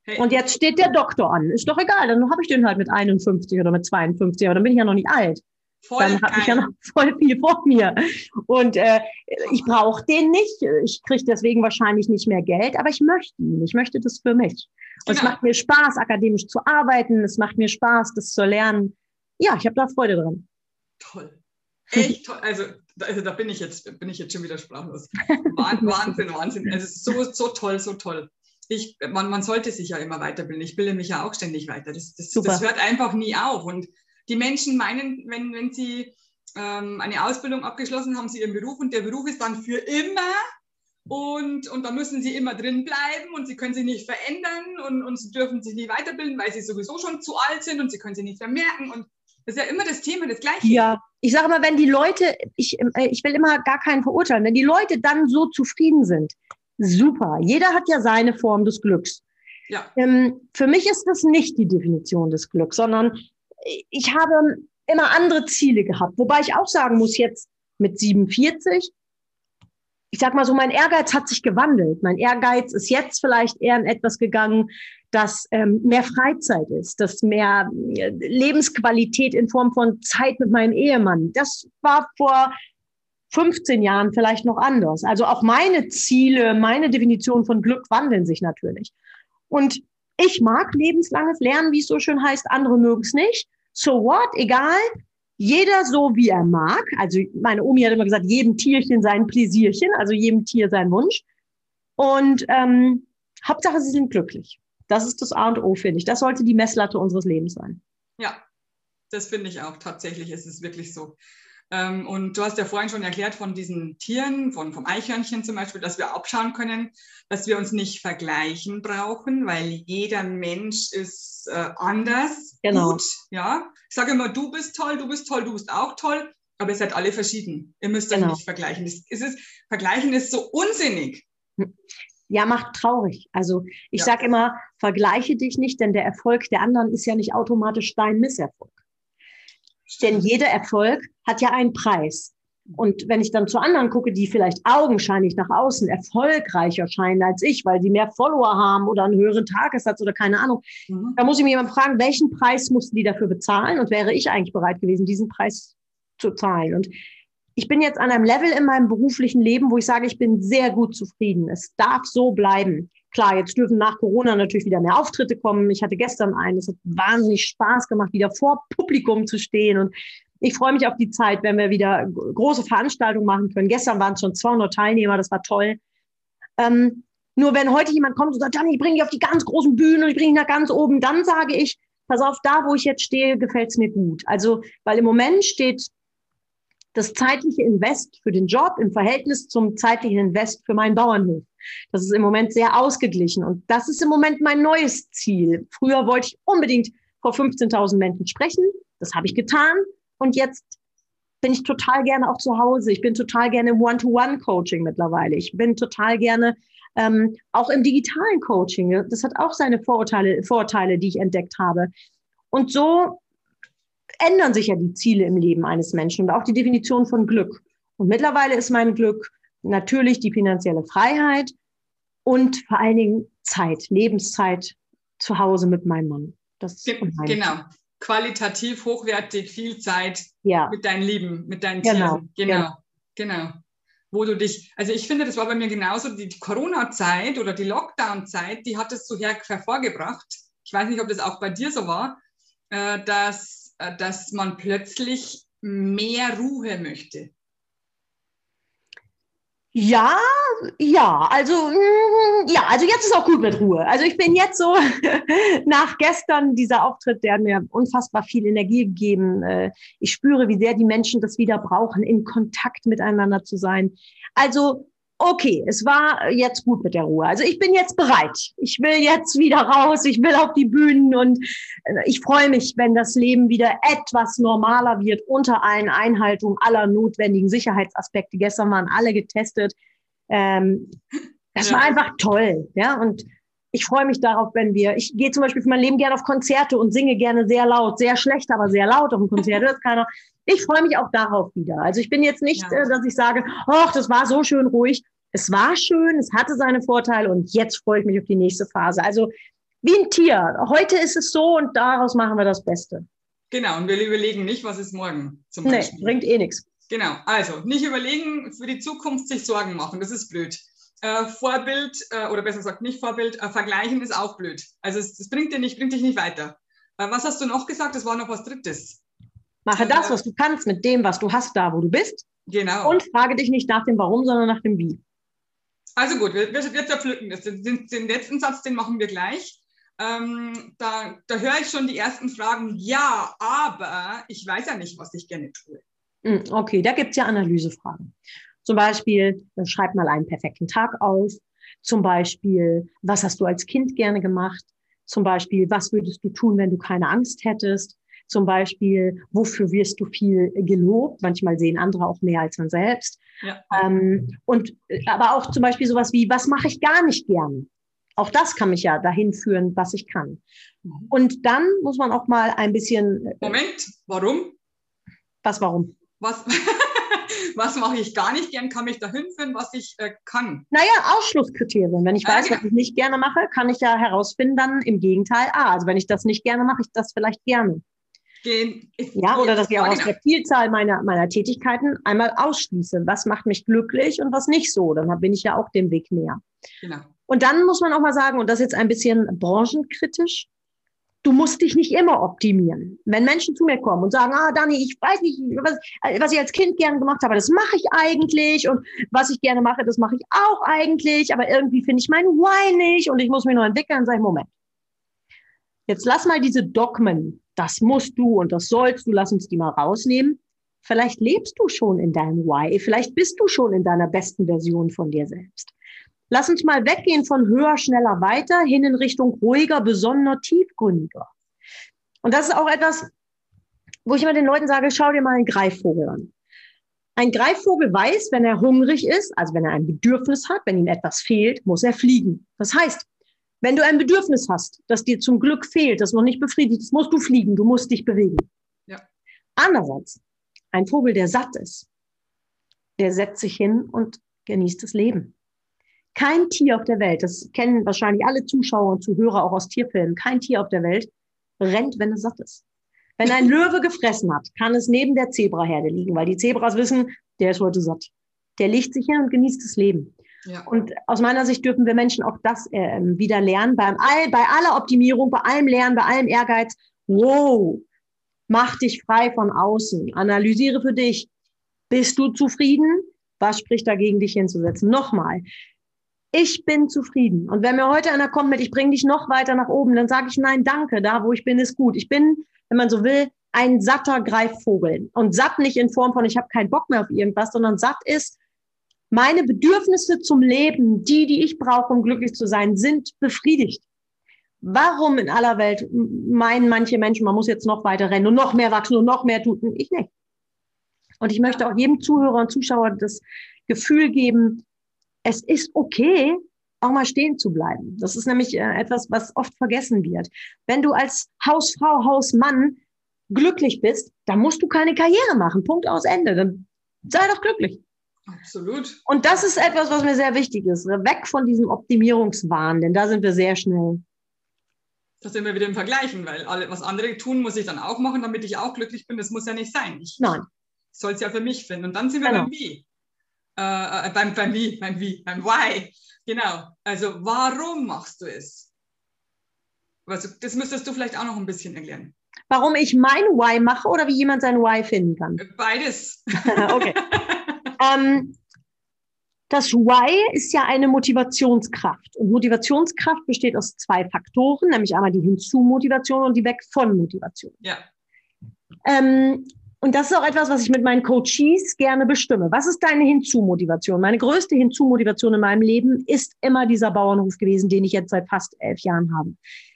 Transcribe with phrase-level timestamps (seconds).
[0.04, 0.20] Hey.
[0.20, 1.50] Und jetzt steht der Doktor an.
[1.50, 4.63] Ist doch egal, dann habe ich den halt mit 51 oder mit 52, aber dann
[4.63, 5.39] bin ich ja noch nicht alt.
[5.88, 7.94] Voll dann habe ich ja noch voll viel vor mir.
[8.48, 9.00] Und äh,
[9.51, 10.62] ich brauche den nicht.
[10.84, 13.63] Ich kriege deswegen wahrscheinlich nicht mehr Geld, aber ich möchte ihn.
[13.63, 14.68] Ich möchte das für mich.
[15.06, 15.18] Und genau.
[15.18, 17.24] es macht mir Spaß, akademisch zu arbeiten.
[17.24, 18.96] Es macht mir Spaß, das zu lernen
[19.38, 20.48] ja, ich habe da Freude dran.
[21.00, 21.42] Toll.
[21.92, 22.38] Echt toll.
[22.42, 22.63] Also,
[23.01, 25.10] also da bin ich jetzt, bin ich jetzt schon wieder sprachlos.
[25.58, 26.68] Wahnsinn, Wahnsinn.
[26.68, 28.30] Es ist so, so toll, so toll.
[28.68, 30.63] Ich, man, man sollte sich ja immer weiterbilden.
[30.63, 31.94] Ich bilde mich ja auch ständig weiter.
[31.94, 33.63] Das, das, das hört einfach nie auf.
[33.63, 33.88] Und
[34.29, 36.13] die Menschen meinen, wenn, wenn sie
[36.55, 40.22] ähm, eine Ausbildung abgeschlossen haben, sie ihren Beruf und der Beruf ist dann für immer
[41.08, 45.03] und, und da müssen sie immer drin bleiben und sie können sich nicht verändern und,
[45.03, 48.00] und sie dürfen sich nie weiterbilden, weil sie sowieso schon zu alt sind und sie
[48.00, 48.91] können sich nicht vermerken.
[48.91, 49.05] Und
[49.46, 50.65] das ist ja immer das Thema, das Gleiche.
[50.67, 54.44] Ja, ich sage mal, wenn die Leute, ich, äh, ich will immer gar keinen verurteilen,
[54.44, 56.34] wenn die Leute dann so zufrieden sind,
[56.79, 57.38] super.
[57.41, 59.22] Jeder hat ja seine Form des Glücks.
[59.67, 59.86] Ja.
[59.96, 63.20] Ähm, für mich ist das nicht die Definition des Glücks, sondern
[63.65, 64.57] ich habe
[64.88, 66.17] immer andere Ziele gehabt.
[66.17, 68.91] Wobei ich auch sagen muss, jetzt mit 47,
[70.12, 72.01] ich sag mal so, mein Ehrgeiz hat sich gewandelt.
[72.03, 74.69] Mein Ehrgeiz ist jetzt vielleicht eher in etwas gegangen,
[75.12, 80.74] dass ähm, mehr Freizeit ist, dass mehr äh, Lebensqualität in Form von Zeit mit meinem
[80.74, 81.31] Ehemann.
[81.34, 82.53] Das war vor
[83.34, 85.03] 15 Jahren vielleicht noch anders.
[85.03, 88.91] Also auch meine Ziele, meine Definition von Glück wandeln sich natürlich.
[89.50, 89.81] Und
[90.17, 93.48] ich mag lebenslanges Lernen, wie es so schön heißt, andere mögen es nicht.
[93.75, 94.79] So what, egal.
[95.38, 96.86] Jeder so, wie er mag.
[96.98, 101.24] Also meine Omi hat immer gesagt, jedem Tierchen sein Pläsierchen, also jedem Tier sein Wunsch.
[101.96, 103.05] Und ähm,
[103.46, 104.60] Hauptsache, sie sind glücklich.
[104.88, 106.05] Das ist das A und O, finde ich.
[106.05, 107.82] Das sollte die Messlatte unseres Lebens sein.
[108.17, 108.41] Ja,
[109.12, 109.77] das finde ich auch.
[109.77, 111.17] Tatsächlich ist es wirklich so.
[111.72, 115.55] Ähm, und du hast ja vorhin schon erklärt von diesen Tieren, von, vom Eichhörnchen zum
[115.55, 116.91] Beispiel, dass wir abschauen können,
[117.27, 122.60] dass wir uns nicht vergleichen brauchen, weil jeder Mensch ist äh, anders.
[122.62, 122.91] Genau.
[122.91, 123.67] Gut, ja.
[123.89, 126.75] Ich sage immer, du bist toll, du bist toll, du bist auch toll, aber ihr
[126.75, 127.74] seid alle verschieden.
[127.81, 128.34] Ihr müsst euch Genau.
[128.34, 128.86] nicht vergleichen.
[128.86, 131.25] Es ist, vergleichen ist so unsinnig.
[132.27, 133.27] Ja, macht traurig.
[133.31, 134.05] Also ich Ja.
[134.05, 138.19] sage immer, vergleiche dich nicht, denn der Erfolg der anderen ist ja nicht automatisch dein
[138.19, 138.72] Misserfolg.
[140.01, 142.34] Denn jeder Erfolg hat ja einen Preis.
[142.75, 147.44] Und wenn ich dann zu anderen gucke, die vielleicht augenscheinlich nach außen erfolgreicher scheinen als
[147.44, 151.13] ich, weil sie mehr Follower haben oder einen höheren Tagessatz oder keine Ahnung, Mhm.
[151.15, 154.32] da muss ich mich jemand fragen, welchen Preis mussten die dafür bezahlen und wäre ich
[154.32, 155.75] eigentlich bereit gewesen, diesen Preis
[156.18, 156.74] zu zahlen?
[156.74, 156.89] Und
[157.54, 160.42] ich bin jetzt an einem Level in meinem beruflichen Leben, wo ich sage, ich bin
[160.42, 161.50] sehr gut zufrieden.
[161.50, 162.89] Es darf so bleiben.
[163.15, 165.72] Klar, jetzt dürfen nach Corona natürlich wieder mehr Auftritte kommen.
[165.72, 166.57] Ich hatte gestern einen.
[166.57, 169.77] Es hat wahnsinnig Spaß gemacht, wieder vor Publikum zu stehen.
[169.77, 169.95] Und
[170.41, 173.69] ich freue mich auf die Zeit, wenn wir wieder große Veranstaltungen machen können.
[173.69, 175.15] Gestern waren es schon 200 Teilnehmer.
[175.15, 175.77] Das war toll.
[176.57, 177.03] Ähm,
[177.38, 179.77] nur wenn heute jemand kommt und sagt, Gianni, ich bringe dich auf die ganz großen
[179.77, 181.77] Bühnen und ich bringe dich nach ganz oben, dann sage ich,
[182.10, 184.24] pass auf, da, wo ich jetzt stehe, gefällt es mir gut.
[184.25, 185.88] Also, weil im Moment steht
[186.96, 191.44] das zeitliche Invest für den Job im Verhältnis zum zeitlichen Invest für meinen Bauernhof.
[191.92, 195.68] Das ist im Moment sehr ausgeglichen und das ist im Moment mein neues Ziel.
[195.72, 196.90] Früher wollte ich unbedingt
[197.22, 198.64] vor 15.000 Menschen sprechen.
[199.00, 199.75] Das habe ich getan
[200.18, 200.64] und jetzt
[201.42, 202.92] bin ich total gerne auch zu Hause.
[202.92, 205.36] Ich bin total gerne im One-to-One-Coaching mittlerweile.
[205.36, 206.56] Ich bin total gerne
[206.96, 208.92] ähm, auch im digitalen Coaching.
[209.10, 211.90] Das hat auch seine Vorurteile, Vorteile, die ich entdeckt habe.
[212.50, 213.20] Und so
[214.19, 217.62] ändern sich ja die Ziele im Leben eines Menschen und auch die Definition von Glück.
[217.98, 219.31] Und mittlerweile ist mein Glück
[219.62, 221.51] natürlich die finanzielle Freiheit
[222.24, 224.75] und vor allen Dingen Zeit, Lebenszeit
[225.19, 226.34] zu Hause mit meinem Mann.
[226.60, 227.62] Das ist Ge genau.
[228.00, 232.34] Qualitativ, hochwertig, viel Zeit Ja, mit deinen Lieben, mit deinen Genau, Tieren.
[232.36, 232.77] Genau,
[233.15, 233.53] genau.
[234.12, 237.63] Wo du dich, also ich finde, das war bei mir genauso, die Corona-Zeit oder die
[237.63, 240.27] Lockdown-Zeit, die hat es so her hervorgebracht.
[240.63, 242.19] Ich weiß nicht, ob das auch bei dir so war,
[242.69, 247.32] äh, dass, dass man plötzlich mehr Ruhe möchte.
[249.77, 250.17] Ja,
[250.79, 253.86] ja, also mm, ja, also jetzt ist auch gut mit Ruhe.
[253.86, 254.74] Also ich bin jetzt so
[255.65, 259.44] nach gestern dieser Auftritt, der hat mir unfassbar viel Energie gegeben.
[259.44, 263.98] Äh, Ich spüre, wie sehr die Menschen das wieder brauchen, in Kontakt miteinander zu sein.
[264.34, 267.25] Also okay, es war jetzt gut mit der Ruhe.
[267.25, 268.38] Also ich bin jetzt bereit.
[268.57, 270.05] Ich will jetzt wieder raus.
[270.05, 271.39] Ich will auf die Bühnen und
[271.86, 276.88] äh, ich freue mich, wenn das Leben wieder etwas normaler wird unter allen Einhaltungen aller
[276.88, 278.38] notwendigen Sicherheitsaspekte.
[278.38, 279.74] Gestern waren alle getestet.
[280.29, 280.91] Ähm,
[281.53, 281.77] das Ja.
[281.77, 283.00] war einfach toll, ja.
[283.00, 283.24] Und
[283.72, 284.95] ich freue mich darauf, wenn wir.
[284.98, 287.98] Ich gehe zum Beispiel für mein Leben gerne auf Konzerte und singe gerne sehr laut,
[288.00, 289.63] sehr schlecht, aber sehr laut auf dem Konzert.
[289.63, 290.07] Hört keiner.
[290.46, 291.78] Ich freue mich auch darauf wieder.
[291.82, 292.78] Also ich bin jetzt nicht, Ja.
[292.84, 295.04] äh, dass ich sage, ach, das war so schön ruhig.
[295.32, 298.66] Es war schön, es hatte seine Vorteile und jetzt freue ich mich auf die nächste
[298.68, 299.04] Phase.
[299.04, 299.30] Also
[299.82, 300.56] wie ein Tier.
[300.70, 303.06] Heute ist es so und daraus machen wir das Beste.
[303.52, 306.04] Genau, und wir überlegen nicht, was ist morgen zum Nee, Beispiel.
[306.04, 306.66] bringt eh nichts.
[306.90, 310.58] Genau, also nicht überlegen, für die Zukunft sich Sorgen machen, das ist blöd.
[311.02, 314.64] Äh, Vorbild, äh, oder besser gesagt nicht Vorbild, äh, vergleichen ist auch blöd.
[314.82, 316.58] Also es, es bringt, dir nicht, bringt dich nicht weiter.
[316.98, 317.96] Äh, was hast du noch gesagt?
[317.96, 319.02] Es war noch was Drittes.
[319.65, 322.25] Mache das, was du kannst mit dem, was du hast, da wo du bist.
[322.48, 322.89] Genau.
[322.89, 325.00] Und frage dich nicht nach dem Warum, sondern nach dem Wie.
[325.95, 327.41] Also gut, wir, wir, wir zerpflücken das.
[327.41, 329.62] Den, den, letzten Satz, den machen wir gleich.
[329.98, 332.75] Ähm, da, da höre ich schon die ersten Fragen.
[332.75, 335.79] Ja, aber ich weiß ja nicht, was ich gerne tue.
[336.25, 338.13] Hm, Okay, da gibt's ja Analysefragen.
[338.63, 341.31] Zum Beispiel, äh, schreib mal einen perfekten Tag auf.
[341.81, 344.63] Zum Beispiel, was hast du als Kind gerne gemacht?
[345.05, 347.98] Zum Beispiel, was würdest du tun, wenn du keine Angst hättest?
[348.27, 351.22] Zum Beispiel, wofür wirst du viel gelobt?
[351.22, 353.20] Manchmal sehen andere auch mehr als man selbst.
[353.41, 353.63] Ja.
[353.84, 357.70] Ähm, und äh, aber auch zum Beispiel sowas wie, was mache ich gar nicht gern?
[358.15, 360.41] Auch das kann mich ja dahin führen, was ich kann.
[360.84, 361.08] Mhm.
[361.10, 364.53] Und dann muss man auch mal ein bisschen, äh, Moment, warum?
[365.44, 365.96] was warum?
[366.20, 366.44] Was,
[367.55, 368.70] was mache ich gar nicht gern?
[368.70, 370.65] Kann mich dahin führen, was ich äh, kann.
[370.70, 372.03] Naja, Ausschlusskriterien.
[372.03, 372.60] Wenn ich Ah, weiß, genau.
[372.60, 375.98] was ich nicht gerne mache, kann ich ja herausfinden, dann im Gegenteil, ah, also wenn
[375.98, 377.82] ich das nicht gerne mache, ich das vielleicht gerne.
[378.46, 378.90] Gehen.
[379.14, 383.04] Ja, oder dass ich auch aus der Vielzahl meiner, meiner Tätigkeiten einmal ausschließe.
[383.06, 384.94] Was macht mich glücklich und was nicht so?
[384.94, 386.40] Dann bin ich ja auch dem Weg näher.
[386.80, 386.98] Genau.
[387.25, 390.48] Und dann muss man auch mal sagen, und das jetzt ein bisschen branchenkritisch,
[391.24, 393.00] du musst dich nicht immer optimieren.
[393.06, 395.78] Wenn Menschen zu mir kommen und sagen, ah, Dani, ich weiß nicht, was,
[396.22, 399.62] was ich als Kind gerne gemacht habe, das mache ich eigentlich und was ich gerne
[399.62, 403.30] mache, das mache ich auch eigentlich, aber irgendwie finde ich mein Why nicht und ich
[403.30, 404.48] muss mich nur entwickeln, sage ich, Moment.
[405.88, 409.58] Jetzt lass mal diese Dogmen, das musst du und das sollst du, lass uns die
[409.58, 410.40] mal rausnehmen.
[410.82, 414.90] Vielleicht lebst du schon in deinem Why, vielleicht bist du schon in deiner besten Version
[414.92, 415.72] von dir selbst.
[416.30, 421.28] Lass uns mal weggehen von höher, schneller, weiter hin in Richtung ruhiger, besonnener, tiefgründiger.
[422.22, 423.10] Und das ist auch etwas,
[424.06, 426.34] wo ich immer den Leuten sage, schau dir mal einen Greifvogel an.
[427.16, 430.88] Ein Greifvogel weiß, wenn er hungrig ist, also wenn er ein Bedürfnis hat, wenn ihm
[430.88, 432.46] etwas fehlt, muss er fliegen.
[432.58, 433.08] Das heißt,
[433.62, 436.94] wenn du ein Bedürfnis hast, das dir zum Glück fehlt, das noch nicht befriedigt ist,
[436.94, 438.38] musst du fliegen, du musst dich bewegen.
[438.88, 439.02] Ja.
[439.56, 440.20] Andererseits,
[440.72, 441.88] ein Vogel, der satt ist,
[443.00, 445.36] der setzt sich hin und genießt das Leben.
[446.14, 450.16] Kein Tier auf der Welt, das kennen wahrscheinlich alle Zuschauer und Zuhörer auch aus Tierfilmen,
[450.16, 451.12] kein Tier auf der Welt
[451.60, 452.64] rennt, wenn es satt ist.
[453.18, 457.12] Wenn ein Löwe gefressen hat, kann es neben der Zebraherde liegen, weil die Zebras wissen,
[457.40, 458.10] der ist heute satt.
[458.60, 460.14] Der legt sich hin und genießt das Leben.
[460.46, 460.64] Ja.
[460.66, 463.75] Und aus meiner Sicht dürfen wir Menschen auch das äh, wieder lernen.
[463.75, 466.75] Beim all, bei aller Optimierung, bei allem Lernen, bei allem Ehrgeiz.
[467.08, 467.80] Wow,
[468.48, 470.14] mach dich frei von außen.
[470.14, 471.30] Analysiere für dich.
[471.90, 473.02] Bist du zufrieden?
[473.40, 474.90] Was spricht dagegen, dich hinzusetzen?
[474.90, 475.42] Nochmal
[476.36, 477.50] ich bin zufrieden.
[477.50, 480.10] Und wenn mir heute einer kommt mit, ich bringe dich noch weiter nach oben, dann
[480.10, 481.96] sage ich, nein, danke, da wo ich bin, ist gut.
[481.96, 482.36] Ich bin,
[482.70, 485.10] wenn man so will, ein satter Greifvogel.
[485.14, 487.96] Und satt nicht in Form von, ich habe keinen Bock mehr auf irgendwas, sondern satt
[488.04, 488.38] ist,
[489.10, 493.84] meine Bedürfnisse zum Leben, die, die ich brauche, um glücklich zu sein, sind befriedigt.
[494.62, 498.54] Warum in aller Welt meinen manche Menschen, man muss jetzt noch weiter rennen und noch
[498.54, 499.60] mehr wachsen und noch mehr tun?
[499.76, 500.10] Ich nicht.
[501.20, 503.22] Und ich möchte auch jedem Zuhörer und Zuschauer das
[503.68, 504.66] Gefühl geben,
[505.24, 506.36] es ist okay,
[506.82, 507.98] auch mal stehen zu bleiben.
[508.00, 510.30] Das ist nämlich äh, etwas, was oft vergessen wird.
[510.68, 512.78] Wenn du als Hausfrau, Hausmann
[513.30, 515.63] glücklich bist, dann musst du keine Karriere machen.
[515.63, 516.36] Punkt aus Ende.
[516.36, 516.68] Dann
[517.08, 517.82] sei doch glücklich.
[518.26, 519.02] Absolut.
[519.06, 520.88] Und das ist etwas, was mir sehr wichtig ist.
[520.88, 524.02] Weg von diesem Optimierungswahn, denn da sind wir sehr schnell.
[525.22, 528.00] Da sind wir wieder im Vergleichen, weil alle, was andere tun, muss ich dann auch
[528.00, 529.18] machen, damit ich auch glücklich bin.
[529.18, 530.00] Das muss ja nicht sein.
[530.02, 530.42] Ich Nein.
[530.92, 531.86] soll es ja für mich finden.
[531.86, 532.44] Und dann sind wir genau.
[532.44, 532.86] beim Wie
[533.56, 535.94] äh, beim, beim Wie, beim Wie, beim Why.
[536.26, 536.70] Genau.
[536.84, 538.72] Also warum machst du es?
[540.08, 542.14] Also, das müsstest du vielleicht auch noch ein bisschen erklären.
[542.48, 545.38] Warum ich mein Why mache oder wie jemand sein Why finden kann?
[545.58, 546.24] Beides.
[546.72, 546.94] okay.
[547.93, 548.36] ähm,
[549.50, 552.15] das Why ist ja eine Motivationskraft.
[552.17, 557.54] Und Motivationskraft besteht aus zwei Faktoren, nämlich einmal die Hinzu-Motivation und die Weg-von-Motivation.
[557.60, 557.78] Ja.
[558.88, 559.45] Ähm,
[559.82, 562.48] und das ist auch etwas, was ich mit meinen Coaches gerne bestimme.
[562.52, 564.02] Was ist deine Hinzumotivation?
[564.02, 568.28] Meine größte Hinzumotivation in meinem Leben ist immer dieser Bauernhof gewesen, den ich jetzt seit
[568.28, 569.36] fast elf Jahren habe.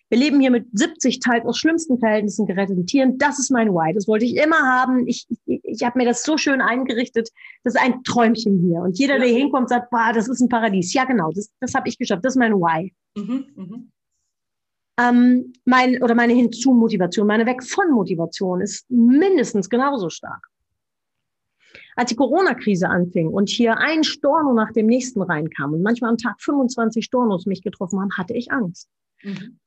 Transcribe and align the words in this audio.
Wir 0.10 0.18
leben 0.18 0.40
hier 0.40 0.52
mit 0.52 0.68
70 0.74 1.20
teils 1.20 1.46
aus 1.46 1.58
schlimmsten 1.58 2.00
Verhältnissen 2.00 2.48
geretteten 2.48 2.86
Tieren. 2.88 3.18
Das 3.20 3.38
ist 3.38 3.52
mein 3.52 3.70
Why. 3.70 3.94
Das 3.94 4.08
wollte 4.08 4.26
ich 4.26 4.36
immer 4.36 4.58
haben. 4.58 5.08
Ich, 5.08 5.28
ich, 5.46 5.62
ich 5.64 5.84
habe 5.84 6.00
mir 6.00 6.06
das 6.06 6.24
so 6.24 6.38
schön 6.38 6.62
eingerichtet. 6.62 7.30
Das 7.64 7.76
ist 7.76 7.82
ein 7.82 8.04
Träumchen 8.04 8.60
hier. 8.60 8.82
Und 8.82 8.98
jeder, 8.98 9.20
der 9.20 9.28
hier 9.28 9.38
hinkommt, 9.38 9.70
sagt, 9.70 9.92
boah, 9.92 10.12
das 10.14 10.28
ist 10.28 10.42
ein 10.42 10.50
Paradies. 10.50 10.94
Ja, 10.94 11.06
genau, 11.06 11.32
das, 11.32 11.52
das 11.60 11.76
habe 11.76 11.88
ich 11.88 11.98
geschafft. 11.98 12.26
Das 12.26 12.34
ist 12.34 12.40
mein 12.40 12.54
Why. 12.54 12.94
Mhm, 13.16 13.46
mh 13.56 13.80
ähm, 15.00 15.54
mein, 15.66 16.02
oder 16.04 16.14
meine 16.14 16.34
Hinzu-Motivation, 16.34 17.26
meine 17.26 17.46
Weg 17.46 17.64
von 17.64 17.90
Motivation 17.92 18.60
ist 18.62 18.90
mindestens 18.90 19.70
genauso 19.70 20.10
stark. 20.10 20.48
Als 21.96 22.10
die 22.10 22.16
Corona-Krise 22.16 22.90
anfing 22.90 23.30
und 23.30 23.50
hier 23.50 23.78
ein 23.78 24.04
Storno 24.04 24.54
nach 24.54 24.72
dem 24.74 24.88
nächsten 24.88 25.22
reinkam 25.22 25.74
und 25.74 25.84
manchmal 25.84 26.12
am 26.12 26.18
Tag 26.18 26.42
25 26.42 27.06
Stornos 27.06 27.46
mich 27.46 27.62
getroffen 27.62 28.00
haben, 28.00 28.12
hatte 28.18 28.34
ich 28.34 28.52
Angst. 28.52 28.90
Mhm. 29.24 29.60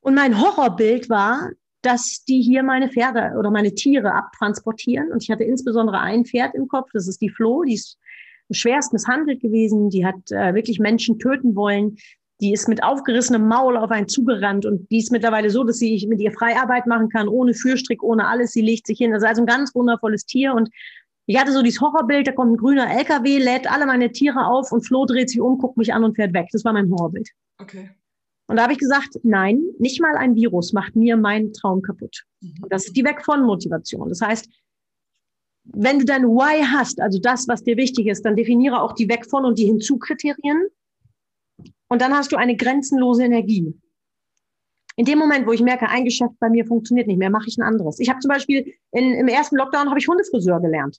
Und 0.00 0.14
mein 0.14 0.40
Horrorbild 0.40 1.08
war, 1.10 1.50
dass 1.82 2.24
die 2.24 2.42
hier 2.42 2.62
meine 2.62 2.88
Pferde 2.88 3.34
oder 3.38 3.50
meine 3.50 3.74
Tiere 3.74 4.12
abtransportieren. 4.12 5.12
Und 5.12 5.22
ich 5.22 5.30
hatte 5.30 5.44
insbesondere 5.44 6.00
ein 6.00 6.24
Pferd 6.24 6.54
im 6.54 6.68
Kopf, 6.68 6.90
das 6.92 7.08
ist 7.08 7.20
die 7.20 7.30
Flo, 7.30 7.62
die 7.62 7.74
ist 7.74 7.98
schwerst 8.50 8.92
misshandelt 8.92 9.40
gewesen, 9.40 9.90
die 9.90 10.06
hat 10.06 10.30
äh, 10.30 10.54
wirklich 10.54 10.78
Menschen 10.78 11.18
töten 11.18 11.54
wollen. 11.54 11.96
Die 12.40 12.52
ist 12.52 12.68
mit 12.68 12.84
aufgerissenem 12.84 13.48
Maul 13.48 13.76
auf 13.76 13.90
einen 13.90 14.08
zugerannt 14.08 14.64
und 14.64 14.88
die 14.90 14.98
ist 14.98 15.10
mittlerweile 15.10 15.50
so, 15.50 15.64
dass 15.64 15.78
sie 15.78 16.06
mit 16.08 16.20
ihr 16.20 16.32
Freiarbeit 16.32 16.86
machen 16.86 17.08
kann, 17.08 17.26
ohne 17.26 17.52
Fürstrick, 17.52 18.02
ohne 18.02 18.28
alles. 18.28 18.52
Sie 18.52 18.62
legt 18.62 18.86
sich 18.86 18.98
hin. 18.98 19.10
Das 19.10 19.22
ist 19.22 19.28
also 19.28 19.42
ein 19.42 19.46
ganz 19.46 19.74
wundervolles 19.74 20.24
Tier 20.24 20.54
und 20.54 20.70
ich 21.26 21.38
hatte 21.38 21.52
so 21.52 21.60
dieses 21.62 21.80
Horrorbild, 21.80 22.26
da 22.26 22.32
kommt 22.32 22.52
ein 22.52 22.56
grüner 22.56 22.90
LKW, 22.90 23.38
lädt 23.38 23.70
alle 23.70 23.84
meine 23.84 24.12
Tiere 24.12 24.46
auf 24.46 24.72
und 24.72 24.86
Flo 24.86 25.04
dreht 25.04 25.28
sich 25.28 25.40
um, 25.40 25.58
guckt 25.58 25.76
mich 25.76 25.92
an 25.92 26.04
und 26.04 26.14
fährt 26.14 26.32
weg. 26.32 26.48
Das 26.52 26.64
war 26.64 26.72
mein 26.72 26.90
Horrorbild. 26.90 27.28
Okay. 27.58 27.90
Und 28.48 28.56
da 28.56 28.62
habe 28.62 28.72
ich 28.72 28.78
gesagt, 28.78 29.18
nein, 29.22 29.62
nicht 29.78 30.00
mal 30.00 30.16
ein 30.16 30.34
Virus 30.34 30.72
macht 30.72 30.96
mir 30.96 31.16
meinen 31.16 31.52
Traum 31.52 31.82
kaputt. 31.82 32.24
Mhm. 32.40 32.54
Und 32.62 32.72
das 32.72 32.86
ist 32.86 32.96
die 32.96 33.04
Weg 33.04 33.24
von 33.24 33.44
Motivation. 33.44 34.08
Das 34.08 34.22
heißt, 34.22 34.48
wenn 35.64 35.98
du 35.98 36.06
dein 36.06 36.24
Why 36.24 36.64
hast, 36.64 36.98
also 37.00 37.18
das, 37.18 37.46
was 37.46 37.62
dir 37.62 37.76
wichtig 37.76 38.06
ist, 38.06 38.24
dann 38.24 38.36
definiere 38.36 38.80
auch 38.80 38.94
die 38.94 39.08
Weg 39.08 39.26
von 39.26 39.44
und 39.44 39.58
die 39.58 39.66
Hinzukriterien. 39.66 40.66
Und 41.88 42.00
dann 42.00 42.14
hast 42.14 42.32
du 42.32 42.36
eine 42.36 42.56
grenzenlose 42.56 43.24
Energie. 43.24 43.78
In 44.96 45.04
dem 45.04 45.18
Moment, 45.18 45.46
wo 45.46 45.52
ich 45.52 45.60
merke, 45.60 45.88
ein 45.88 46.06
Geschäft 46.06 46.34
bei 46.40 46.48
mir 46.48 46.66
funktioniert 46.66 47.06
nicht 47.06 47.18
mehr, 47.18 47.30
mache 47.30 47.48
ich 47.48 47.58
ein 47.58 47.62
anderes. 47.62 48.00
Ich 48.00 48.08
habe 48.08 48.18
zum 48.20 48.30
Beispiel 48.30 48.74
in, 48.92 49.12
im 49.12 49.28
ersten 49.28 49.56
Lockdown 49.56 49.90
habe 49.90 49.98
ich 49.98 50.08
Hundefriseur 50.08 50.60
gelernt. 50.60 50.98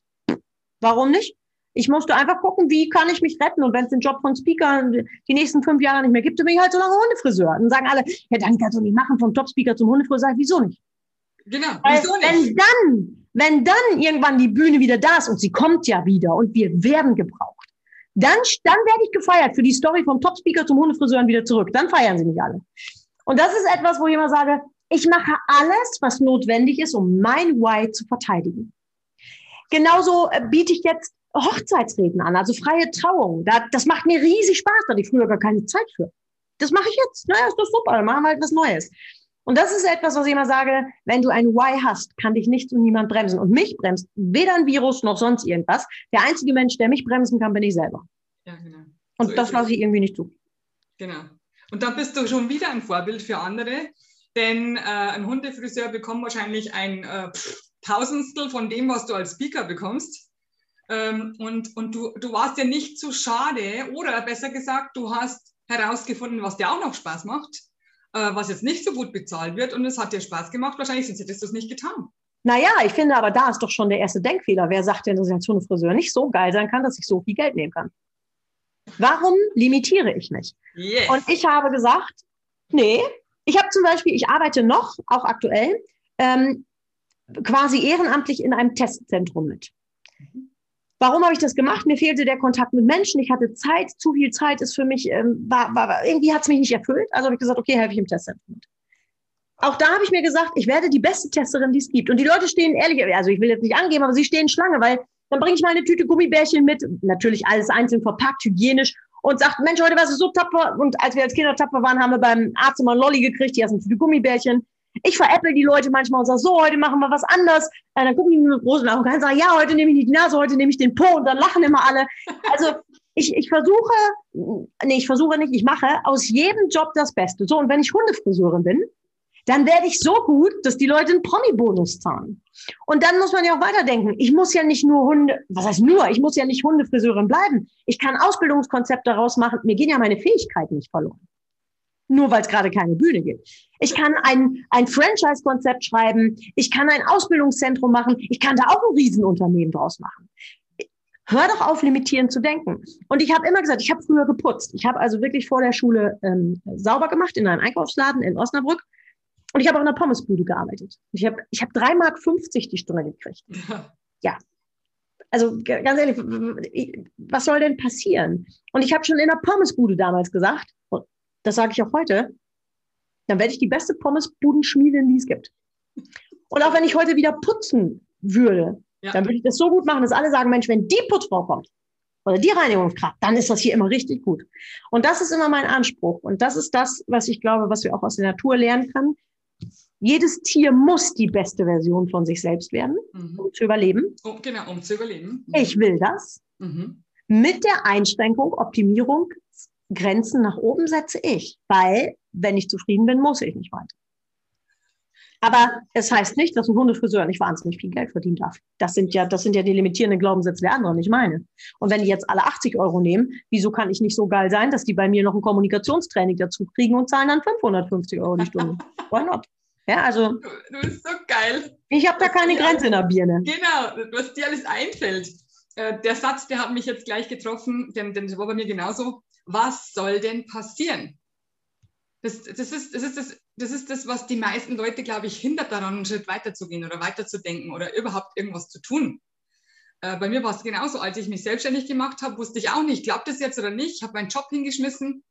Warum 0.82 1.12
nicht? 1.12 1.36
Ich 1.80 1.88
musste 1.88 2.14
einfach 2.14 2.42
gucken, 2.42 2.70
wie 2.70 2.90
kann 2.90 3.08
ich 3.08 3.22
mich 3.22 3.38
retten. 3.42 3.64
Und 3.64 3.74
wenn 3.74 3.86
es 3.86 3.90
den 3.90 4.02
Job 4.02 4.20
von 4.22 4.36
Speaker 4.36 4.84
die 5.30 5.34
nächsten 5.34 5.64
fünf 5.64 5.82
Jahre 5.82 6.02
nicht 6.02 6.12
mehr 6.12 6.22
gibt, 6.22 6.38
dann 6.38 6.46
bin 6.46 6.56
ich 6.56 6.62
halt 6.62 6.74
so 6.74 6.78
lange 6.78 6.94
Hundefriseur. 6.94 7.56
Dann 7.58 7.70
sagen 7.70 7.88
alle, 7.88 8.04
ja, 8.06 8.38
dann 8.38 8.58
kannst 8.58 8.78
du 8.78 8.82
nicht 8.82 8.94
machen 8.94 9.18
vom 9.18 9.34
Top-Speaker 9.34 9.78
zum 9.78 9.90
Hundefriseur. 9.90 10.34
Wieso 10.36 10.60
nicht? 10.60 10.82
Genau, 11.46 11.68
wieso 11.86 12.18
nicht? 12.18 12.30
Wenn 12.30 12.56
dann, 12.58 13.26
wenn 13.32 13.64
dann 13.64 14.02
irgendwann 14.02 14.38
die 14.38 14.50
Bühne 14.50 14.82
wieder 14.82 14.98
da 14.98 15.20
ist 15.20 15.30
und 15.30 15.40
sie 15.40 15.54
kommt 15.54 15.88
ja 15.88 16.06
wieder 16.06 16.36
und 16.36 16.54
wir 16.54 16.70
werden 16.84 17.16
gebraucht, 17.16 17.70
dann, 18.14 18.38
dann 18.66 18.76
werde 18.76 19.04
ich 19.06 19.12
gefeiert 19.12 19.56
für 19.56 19.64
die 19.64 19.72
Story 19.72 20.04
vom 20.04 20.20
Top-Speaker 20.20 20.66
zum 20.66 20.80
Hundefriseur 20.80 21.26
wieder 21.28 21.46
zurück. 21.46 21.70
Dann 21.72 21.88
feiern 21.88 22.18
sie 22.18 22.26
mich 22.26 22.42
alle. 22.42 22.60
Und 23.24 23.40
das 23.40 23.54
ist 23.54 23.74
etwas, 23.74 24.02
wo 24.02 24.08
ich 24.08 24.16
immer 24.16 24.28
sage, 24.28 24.60
Ich 24.90 25.08
mache 25.08 25.34
alles, 25.48 25.98
was 26.02 26.20
notwendig 26.20 26.80
ist, 26.80 26.94
um 26.94 27.20
mein 27.20 27.56
Why 27.62 27.90
zu 27.92 28.06
verteidigen. 28.06 28.74
Genauso 29.70 30.30
äh, 30.32 30.42
biete 30.50 30.74
ich 30.74 30.82
jetzt 30.84 31.14
Hochzeitsreden 31.36 32.22
an, 32.22 32.36
also 32.36 32.54
freie 32.54 32.90
Trauung. 32.92 33.46
das 33.72 33.86
macht 33.86 34.06
mir 34.06 34.22
riesig 34.22 34.58
Spaß, 34.58 34.84
da 34.88 34.94
hatte 34.94 35.02
ich 35.02 35.10
früher 35.10 35.28
gar 35.28 35.40
keine 35.40 35.66
Zeit 35.66 35.86
für. 35.96 36.12
Das 36.58 36.72
mache 36.72 36.90
ich 36.90 36.98
jetzt. 37.06 37.28
Naja, 37.28 37.48
ist 37.48 37.58
doch 37.58 37.66
super, 37.66 37.94
dann 37.94 38.06
machen 38.06 38.24
wir 38.24 38.30
halt 38.30 38.42
was 38.42 38.52
Neues. 38.52 38.90
Und 39.44 39.58
das 39.58 39.72
ist 39.72 39.84
etwas, 39.84 40.16
was 40.16 40.28
ich 40.28 40.34
immer 40.34 40.46
sage, 40.46 40.86
wenn 41.06 41.22
du 41.22 41.30
ein 41.30 41.48
Why 41.48 41.82
hast, 41.82 42.16
kann 42.18 42.36
dich 42.36 42.48
nichts 42.48 42.72
und 42.72 42.84
niemand 42.84 43.10
bremsen. 43.10 43.40
Und 43.40 43.50
mich 43.50 43.76
bremst 43.78 44.08
weder 44.16 44.54
ein 44.56 44.68
Virus 44.68 45.02
noch 45.02 45.18
sonst 45.18 45.48
irgendwas. 45.48 45.88
Der 46.14 46.22
einzige 46.24 46.54
Mensch, 46.54 46.78
der 46.78 46.90
mich 46.90 47.04
bremsen 47.04 47.40
kann, 47.40 47.54
bin 47.54 47.64
ich 47.64 47.74
selber. 47.74 48.06
Ja, 48.46 48.56
genau. 48.58 48.86
Und 49.18 49.30
so 49.30 49.36
das 49.36 49.52
lasse 49.52 49.74
ich 49.74 49.82
irgendwie 49.82 50.02
nicht 50.02 50.16
zu. 50.16 50.32
Genau. 50.98 51.22
Und 51.72 51.82
dann 51.82 51.96
bist 51.96 52.16
du 52.16 52.28
schon 52.28 52.50
wieder 52.50 52.70
ein 52.70 52.82
Vorbild 52.82 53.22
für 53.22 53.38
andere, 53.38 53.90
denn 54.36 54.78
äh, 54.78 54.82
ein 54.82 55.26
Hundefriseur 55.26 55.90
bekommt 55.90 56.24
wahrscheinlich 56.24 56.74
ein 56.74 57.04
äh, 57.04 57.32
Tausendstel 57.82 58.50
von 58.50 58.70
dem, 58.70 58.90
was 58.90 59.06
du 59.06 59.14
als 59.14 59.34
Speaker 59.34 59.64
bekommst. 59.64 60.29
Ähm, 60.90 61.36
und 61.40 61.76
und 61.76 61.94
du, 61.94 62.12
du 62.20 62.34
warst 62.34 62.58
ja 62.58 62.64
nicht 62.64 63.00
zu 63.00 63.12
schade, 63.12 63.92
oder 63.94 64.22
besser 64.22 64.50
gesagt, 64.50 64.98
du 64.98 65.14
hast 65.14 65.54
herausgefunden, 65.68 66.42
was 66.42 66.58
dir 66.58 66.72
auch 66.72 66.84
noch 66.84 66.96
Spaß 66.96 67.26
macht, 67.26 67.62
äh, 68.14 68.34
was 68.34 68.50
jetzt 68.50 68.64
nicht 68.64 68.84
so 68.84 68.94
gut 68.94 69.14
bezahlt 69.14 69.56
wird 69.56 69.74
und 69.74 69.86
es 69.86 69.98
hat 69.98 70.14
dir 70.14 70.22
Spaß 70.22 70.52
gemacht. 70.52 70.78
Wahrscheinlich 70.78 71.08
sonst 71.08 71.20
hättest 71.20 71.42
du 71.42 71.46
es 71.46 71.52
nicht 71.52 71.70
getan. 71.70 72.08
Naja, 72.44 72.70
ich 72.86 72.94
finde 72.94 73.16
aber, 73.16 73.32
da 73.32 73.50
ist 73.50 73.60
doch 73.60 73.70
schon 73.70 73.90
der 73.90 74.00
erste 74.00 74.22
Denkfehler. 74.22 74.70
Wer 74.70 74.84
sagt 74.84 75.06
denn, 75.06 75.18
dass 75.18 75.28
ich 75.28 75.34
als 75.34 75.48
Hundefriseur 75.48 75.94
nicht 75.94 76.14
so 76.14 76.30
geil 76.30 76.52
sein 76.54 76.70
kann, 76.70 76.84
dass 76.84 76.98
ich 76.98 77.06
so 77.06 77.22
viel 77.22 77.36
Geld 77.36 77.56
nehmen 77.56 77.72
kann? 77.72 77.92
Warum 78.98 79.36
limitiere 79.54 80.14
ich 80.14 80.32
mich? 80.32 80.56
Yes. 80.76 81.10
Und 81.10 81.28
ich 81.28 81.46
habe 81.46 81.70
gesagt, 81.70 82.22
nee, 82.70 83.02
ich 83.46 83.58
habe 83.58 83.70
zum 83.70 83.84
Beispiel, 83.84 84.16
ich 84.16 84.30
arbeite 84.30 84.64
noch, 84.64 84.98
auch 85.06 85.26
aktuell, 85.26 85.84
ähm, 86.18 86.66
quasi 87.44 87.86
ehrenamtlich 87.86 88.44
in 88.44 88.54
einem 88.54 88.74
Testzentrum 88.74 89.46
mit. 89.46 89.72
Warum 91.00 91.24
habe 91.24 91.34
ich 91.34 91.40
das 91.40 91.56
gemacht? 91.56 91.86
Mir 91.86 91.98
fehlte 91.98 92.26
der 92.26 92.38
Kontakt 92.38 92.74
mit 92.74 92.86
Menschen. 92.86 93.22
Ich 93.22 93.32
hatte 93.32 93.54
Zeit, 93.54 93.90
zu 93.98 94.14
viel 94.14 94.32
Zeit 94.32 94.62
ist 94.62 94.76
für 94.76 94.84
mich, 94.84 95.10
ähm, 95.10 95.46
war, 95.48 95.74
war, 95.74 96.06
irgendwie 96.06 96.34
hat 96.34 96.42
es 96.42 96.50
mich 96.50 96.60
nicht 96.60 96.74
erfüllt. 96.74 97.08
Also 97.12 97.26
habe 97.26 97.36
ich 97.36 97.40
gesagt, 97.40 97.58
okay, 97.58 97.74
helfe 97.74 97.94
ich 97.94 98.00
im 98.00 98.08
Testzentrum. 98.08 98.60
Auch 99.58 99.78
da 99.78 99.88
habe 99.88 100.04
ich 100.04 100.12
mir 100.12 100.22
gesagt, 100.22 100.52
ich 100.56 100.68
werde 100.68 100.90
die 100.90 101.00
beste 101.00 101.30
Testerin, 101.30 101.72
die 101.72 101.80
es 101.80 101.90
gibt. 101.90 102.10
Und 102.10 102.18
die 102.18 102.26
Leute 102.26 102.48
stehen 102.48 102.76
ehrlich, 102.76 103.04
also 103.16 103.30
ich 103.30 103.40
will 103.40 103.50
jetzt 103.50 103.64
nicht 103.64 103.76
angeben, 103.76 104.04
aber 104.04 104.14
sie 104.14 104.24
stehen 104.24 104.48
Schlange, 104.48 104.80
weil 104.80 105.00
dann 105.30 105.40
bringe 105.40 105.56
ich 105.56 105.62
mal 105.62 105.72
eine 105.72 105.84
Tüte 105.84 106.06
Gummibärchen 106.06 106.66
mit, 106.66 106.84
natürlich 107.02 107.46
alles 107.46 107.70
einzeln 107.70 108.02
verpackt, 108.02 108.44
hygienisch 108.44 108.94
und 109.22 109.40
sagt, 109.40 109.60
Mensch, 109.60 109.82
heute 109.82 109.96
warst 109.96 110.12
du 110.12 110.16
so 110.16 110.32
tapfer. 110.32 110.78
Und 110.80 111.00
als 111.02 111.16
wir 111.16 111.24
als 111.24 111.34
Kinder 111.34 111.56
tapfer 111.56 111.82
waren, 111.82 112.00
haben 112.00 112.12
wir 112.12 112.20
beim 112.20 112.52
Arzt 112.56 112.80
immer 112.80 112.94
ein 112.94 112.98
Lolli 112.98 113.22
gekriegt, 113.22 113.56
hier 113.56 113.66
hast 113.66 113.72
eine 113.72 113.82
Tüte 113.82 113.98
Gummibärchen. 113.98 114.66
Ich 115.04 115.18
veräpple 115.18 115.54
die 115.54 115.64
Leute 115.64 115.90
manchmal 115.92 116.20
und 116.20 116.26
sage, 116.26 116.40
so, 116.40 116.62
heute 116.62 116.78
machen 116.78 117.00
wir 117.00 117.10
was 117.10 117.24
anders. 117.24 117.70
Und 117.96 118.06
dann 118.06 118.16
gucken 118.16 118.32
die 118.32 118.38
mit 118.38 118.62
großen 118.62 118.88
Augen 118.90 119.10
und 119.12 119.22
sagen, 119.22 119.38
ja, 119.38 119.56
heute 119.56 119.76
nehme 119.76 119.92
ich 119.92 119.98
nicht 119.98 120.10
die 120.10 120.14
Nase, 120.14 120.38
heute 120.38 120.56
nehme 120.56 120.70
ich 120.70 120.78
den 120.78 120.96
Po 120.96 121.18
und 121.18 121.26
dann 121.26 121.38
lachen 121.38 121.64
immer 121.64 121.88
alle. 121.88 122.06
Also 122.52 122.74
ich, 123.16 123.36
ich 123.36 123.50
versuche, 123.50 123.94
nee, 124.86 124.98
ich 124.98 125.08
versuche 125.08 125.38
nicht, 125.38 125.54
ich 125.54 125.64
mache 125.64 125.88
aus 126.04 126.28
jedem 126.30 126.70
Job 126.70 126.90
das 126.96 127.14
Beste. 127.14 127.46
So, 127.48 127.60
und 127.60 127.70
wenn 127.70 127.82
ich 127.82 127.94
Hundefriseurin 127.94 128.64
bin, 128.64 128.84
dann 129.46 129.66
werde 129.66 129.88
ich 129.88 130.00
so 130.00 130.14
gut, 130.26 130.54
dass 130.64 130.78
die 130.78 130.86
Leute 130.86 131.14
einen 131.14 131.24
Promi-Bonus 131.24 132.00
zahlen. 132.00 132.42
Und 132.86 133.04
dann 133.04 133.18
muss 133.20 133.34
man 133.34 133.44
ja 133.44 133.56
auch 133.56 133.62
weiterdenken. 133.62 134.14
Ich 134.18 134.32
muss 134.32 134.54
ja 134.54 134.64
nicht 134.64 134.86
nur 134.86 135.06
Hunde, 135.06 135.40
was 135.50 135.66
heißt 135.66 135.82
nur? 135.82 136.08
Ich 136.10 136.20
muss 136.20 136.36
ja 136.36 136.46
nicht 136.46 136.64
Hundefriseurin 136.64 137.28
bleiben. 137.28 137.68
Ich 137.86 137.98
kann 137.98 138.16
Ausbildungskonzepte 138.18 139.12
daraus 139.12 139.38
machen. 139.38 139.60
Mir 139.64 139.76
gehen 139.76 139.90
ja 139.90 139.98
meine 139.98 140.18
Fähigkeiten 140.18 140.76
nicht 140.76 140.92
verloren. 140.92 141.20
Nur 142.10 142.30
weil 142.32 142.42
es 142.42 142.48
gerade 142.48 142.70
keine 142.70 142.96
Bühne 142.96 143.22
gibt. 143.22 143.48
Ich 143.80 143.96
kann 143.96 144.14
ein, 144.24 144.66
ein 144.72 144.88
Franchise-Konzept 144.88 145.86
schreiben. 145.86 146.36
Ich 146.56 146.70
kann 146.70 146.90
ein 146.90 147.02
Ausbildungszentrum 147.08 147.92
machen. 147.92 148.16
Ich 148.18 148.40
kann 148.40 148.56
da 148.56 148.64
auch 148.68 148.82
ein 148.90 148.96
Riesenunternehmen 148.98 149.72
draus 149.72 150.00
machen. 150.00 150.30
Hör 151.28 151.48
doch 151.48 151.66
auf, 151.66 151.84
limitierend 151.84 152.32
zu 152.32 152.42
denken. 152.42 152.84
Und 153.08 153.22
ich 153.22 153.32
habe 153.32 153.48
immer 153.48 153.62
gesagt, 153.62 153.82
ich 153.82 153.92
habe 153.92 154.02
früher 154.02 154.26
geputzt. 154.26 154.74
Ich 154.74 154.86
habe 154.86 155.00
also 155.00 155.22
wirklich 155.22 155.48
vor 155.48 155.62
der 155.62 155.72
Schule 155.72 156.18
ähm, 156.24 156.60
sauber 156.76 157.08
gemacht 157.08 157.38
in 157.38 157.48
einem 157.48 157.62
Einkaufsladen 157.62 158.24
in 158.24 158.38
Osnabrück 158.38 158.84
und 159.54 159.62
ich 159.62 159.68
habe 159.68 159.78
auch 159.78 159.82
in 159.82 159.88
der 159.88 159.94
Pommesbude 159.94 160.44
gearbeitet. 160.44 160.96
Ich 161.12 161.26
habe 161.26 161.38
ich 161.50 161.62
hab 161.62 161.70
3,50 161.70 161.96
Mark 161.98 162.20
die 162.54 162.78
Stunde 162.78 163.04
gekriegt. 163.04 163.44
Ja. 163.48 163.94
ja. 164.22 164.38
Also 165.32 165.62
ganz 165.64 166.00
ehrlich, 166.00 166.18
was 167.18 167.46
soll 167.46 167.60
denn 167.60 167.78
passieren? 167.78 168.48
Und 168.74 168.84
ich 168.84 168.94
habe 168.94 169.06
schon 169.06 169.20
in 169.20 169.28
der 169.28 169.40
Pommesbude 169.44 169.96
damals 169.96 170.32
gesagt, 170.32 170.72
das 171.50 171.56
sage 171.56 171.72
ich 171.74 171.82
auch 171.82 171.92
heute, 171.94 172.36
dann 173.28 173.40
werde 173.40 173.52
ich 173.52 173.60
die 173.60 173.68
beste 173.68 173.96
Pommesbudenschmiedin, 173.96 175.08
die 175.08 175.18
es 175.18 175.26
gibt. 175.26 175.52
Und 176.50 176.64
auch 176.64 176.74
wenn 176.74 176.84
ich 176.84 176.96
heute 176.96 177.16
wieder 177.16 177.34
putzen 177.34 178.06
würde, 178.22 178.84
ja. 179.02 179.12
dann 179.12 179.26
würde 179.26 179.36
ich 179.36 179.44
das 179.44 179.58
so 179.58 179.70
gut 179.70 179.86
machen, 179.86 180.04
dass 180.04 180.12
alle 180.12 180.30
sagen, 180.30 180.50
Mensch, 180.50 180.68
wenn 180.68 180.88
die 180.88 181.02
Putzfrau 181.10 181.44
kommt 181.46 181.68
oder 182.26 182.38
die 182.38 182.52
Reinigungskraft, 182.52 183.18
dann 183.20 183.36
ist 183.36 183.50
das 183.50 183.62
hier 183.62 183.74
immer 183.74 183.90
richtig 183.90 184.24
gut. 184.24 184.44
Und 184.92 185.06
das 185.06 185.22
ist 185.22 185.32
immer 185.32 185.50
mein 185.50 185.66
Anspruch. 185.66 186.20
Und 186.22 186.42
das 186.42 186.56
ist 186.56 186.74
das, 186.76 187.04
was 187.08 187.28
ich 187.28 187.42
glaube, 187.42 187.70
was 187.70 187.84
wir 187.84 187.96
auch 187.96 188.04
aus 188.04 188.18
der 188.18 188.28
Natur 188.32 188.58
lernen 188.58 188.92
können. 188.94 189.16
Jedes 190.00 190.42
Tier 190.42 190.72
muss 190.72 191.14
die 191.14 191.28
beste 191.28 191.66
Version 191.66 192.08
von 192.10 192.26
sich 192.26 192.42
selbst 192.42 192.72
werden, 192.72 192.98
mhm. 193.14 193.40
um 193.40 193.54
zu 193.54 193.64
überleben. 193.64 194.16
Oh, 194.24 194.38
genau, 194.42 194.70
um 194.70 194.82
zu 194.82 194.94
überleben. 194.94 195.46
Mhm. 195.48 195.56
Ich 195.56 195.78
will 195.78 196.00
das. 196.00 196.42
Mhm. 196.60 197.04
Mit 197.28 197.64
der 197.64 197.86
Einschränkung, 197.86 198.54
Optimierung, 198.54 199.30
Grenzen 199.94 200.42
nach 200.42 200.58
oben 200.58 200.88
setze 200.88 201.20
ich, 201.24 201.58
weil 201.68 202.16
wenn 202.32 202.58
ich 202.58 202.70
zufrieden 202.70 203.06
bin, 203.06 203.22
muss 203.22 203.42
ich 203.42 203.56
nicht 203.56 203.72
weiter. 203.72 203.96
Aber 205.42 205.82
es 205.94 206.12
heißt 206.12 206.36
nicht, 206.36 206.58
dass 206.58 206.68
ein 206.68 206.76
Hundefriseur 206.76 207.26
nicht 207.26 207.40
wahnsinnig 207.40 207.80
viel 207.80 207.92
Geld 207.92 208.12
verdienen 208.12 208.36
darf. 208.36 208.58
Das 208.78 208.94
sind 208.94 209.14
ja, 209.14 209.26
das 209.26 209.44
sind 209.44 209.56
ja 209.56 209.64
die 209.64 209.72
limitierenden 209.72 210.20
Glaubenssätze 210.20 210.62
der 210.62 210.74
anderen, 210.74 210.98
nicht 210.98 211.10
meine. 211.10 211.46
Und 211.80 211.90
wenn 211.90 212.02
die 212.02 212.10
jetzt 212.10 212.30
alle 212.30 212.44
80 212.44 212.78
Euro 212.78 213.00
nehmen, 213.00 213.32
wieso 213.50 213.72
kann 213.72 213.90
ich 213.90 214.02
nicht 214.02 214.16
so 214.16 214.28
geil 214.28 214.52
sein, 214.52 214.70
dass 214.70 214.84
die 214.84 214.94
bei 214.94 215.08
mir 215.08 215.24
noch 215.24 215.34
ein 215.34 215.42
Kommunikationstraining 215.42 216.36
dazu 216.36 216.66
kriegen 216.76 216.96
und 216.96 217.10
zahlen 217.10 217.30
dann 217.30 217.42
550 217.42 218.20
Euro 218.20 218.36
die 218.36 218.46
Stunde? 218.48 218.78
Why 219.12 219.24
not? 219.24 219.46
Ja, 219.88 220.04
also. 220.04 220.34
Du, 220.34 220.50
du 220.72 220.82
bist 220.82 221.04
so 221.04 221.14
geil. 221.26 221.78
Ich 221.88 222.08
habe 222.08 222.20
da 222.20 222.28
keine 222.28 222.56
Grenze 222.56 222.88
in 222.88 222.92
der 222.92 223.04
Birne. 223.04 223.42
Genau, 223.44 224.08
was 224.12 224.34
dir 224.34 224.46
alles 224.46 224.66
einfällt. 224.66 225.30
Äh, 225.76 226.00
der 226.02 226.16
Satz, 226.16 226.48
der 226.48 226.60
hat 226.60 226.74
mich 226.74 226.86
jetzt 226.86 227.06
gleich 227.06 227.30
getroffen, 227.30 227.94
denn, 227.96 228.14
denn 228.14 228.28
das 228.28 228.38
war 228.38 228.46
bei 228.46 228.54
mir 228.54 228.66
genauso. 228.66 229.24
Was 229.52 229.94
soll 229.94 230.20
denn 230.20 230.46
passieren? 230.46 231.18
Das, 232.22 232.44
das, 232.44 232.72
ist, 232.72 232.94
das, 232.94 233.04
ist 233.04 233.18
das, 233.18 233.38
das 233.56 233.72
ist 233.72 233.90
das, 233.90 234.06
was 234.06 234.28
die 234.28 234.36
meisten 234.36 234.76
Leute, 234.76 235.04
glaube 235.04 235.28
ich, 235.28 235.38
hindert 235.38 235.72
daran, 235.72 235.96
einen 235.96 236.06
Schritt 236.06 236.28
weiterzugehen 236.28 236.84
oder 236.84 237.00
weiterzudenken 237.00 237.72
oder 237.72 237.96
überhaupt 237.96 238.34
irgendwas 238.36 238.68
zu 238.70 238.82
tun. 238.82 239.22
Äh, 240.02 240.18
bei 240.18 240.30
mir 240.30 240.44
war 240.44 240.56
es 240.56 240.64
genauso. 240.64 241.00
Als 241.00 241.18
ich 241.18 241.30
mich 241.30 241.44
selbstständig 241.44 241.88
gemacht 241.88 242.22
habe, 242.22 242.38
wusste 242.38 242.60
ich 242.60 242.70
auch 242.70 242.84
nicht, 242.84 243.04
klappt 243.04 243.28
das 243.28 243.40
jetzt 243.40 243.58
oder 243.58 243.72
nicht. 243.72 243.96
Ich 243.96 244.04
habe 244.04 244.14
meinen 244.14 244.30
Job 244.30 244.48
hingeschmissen 244.50 245.24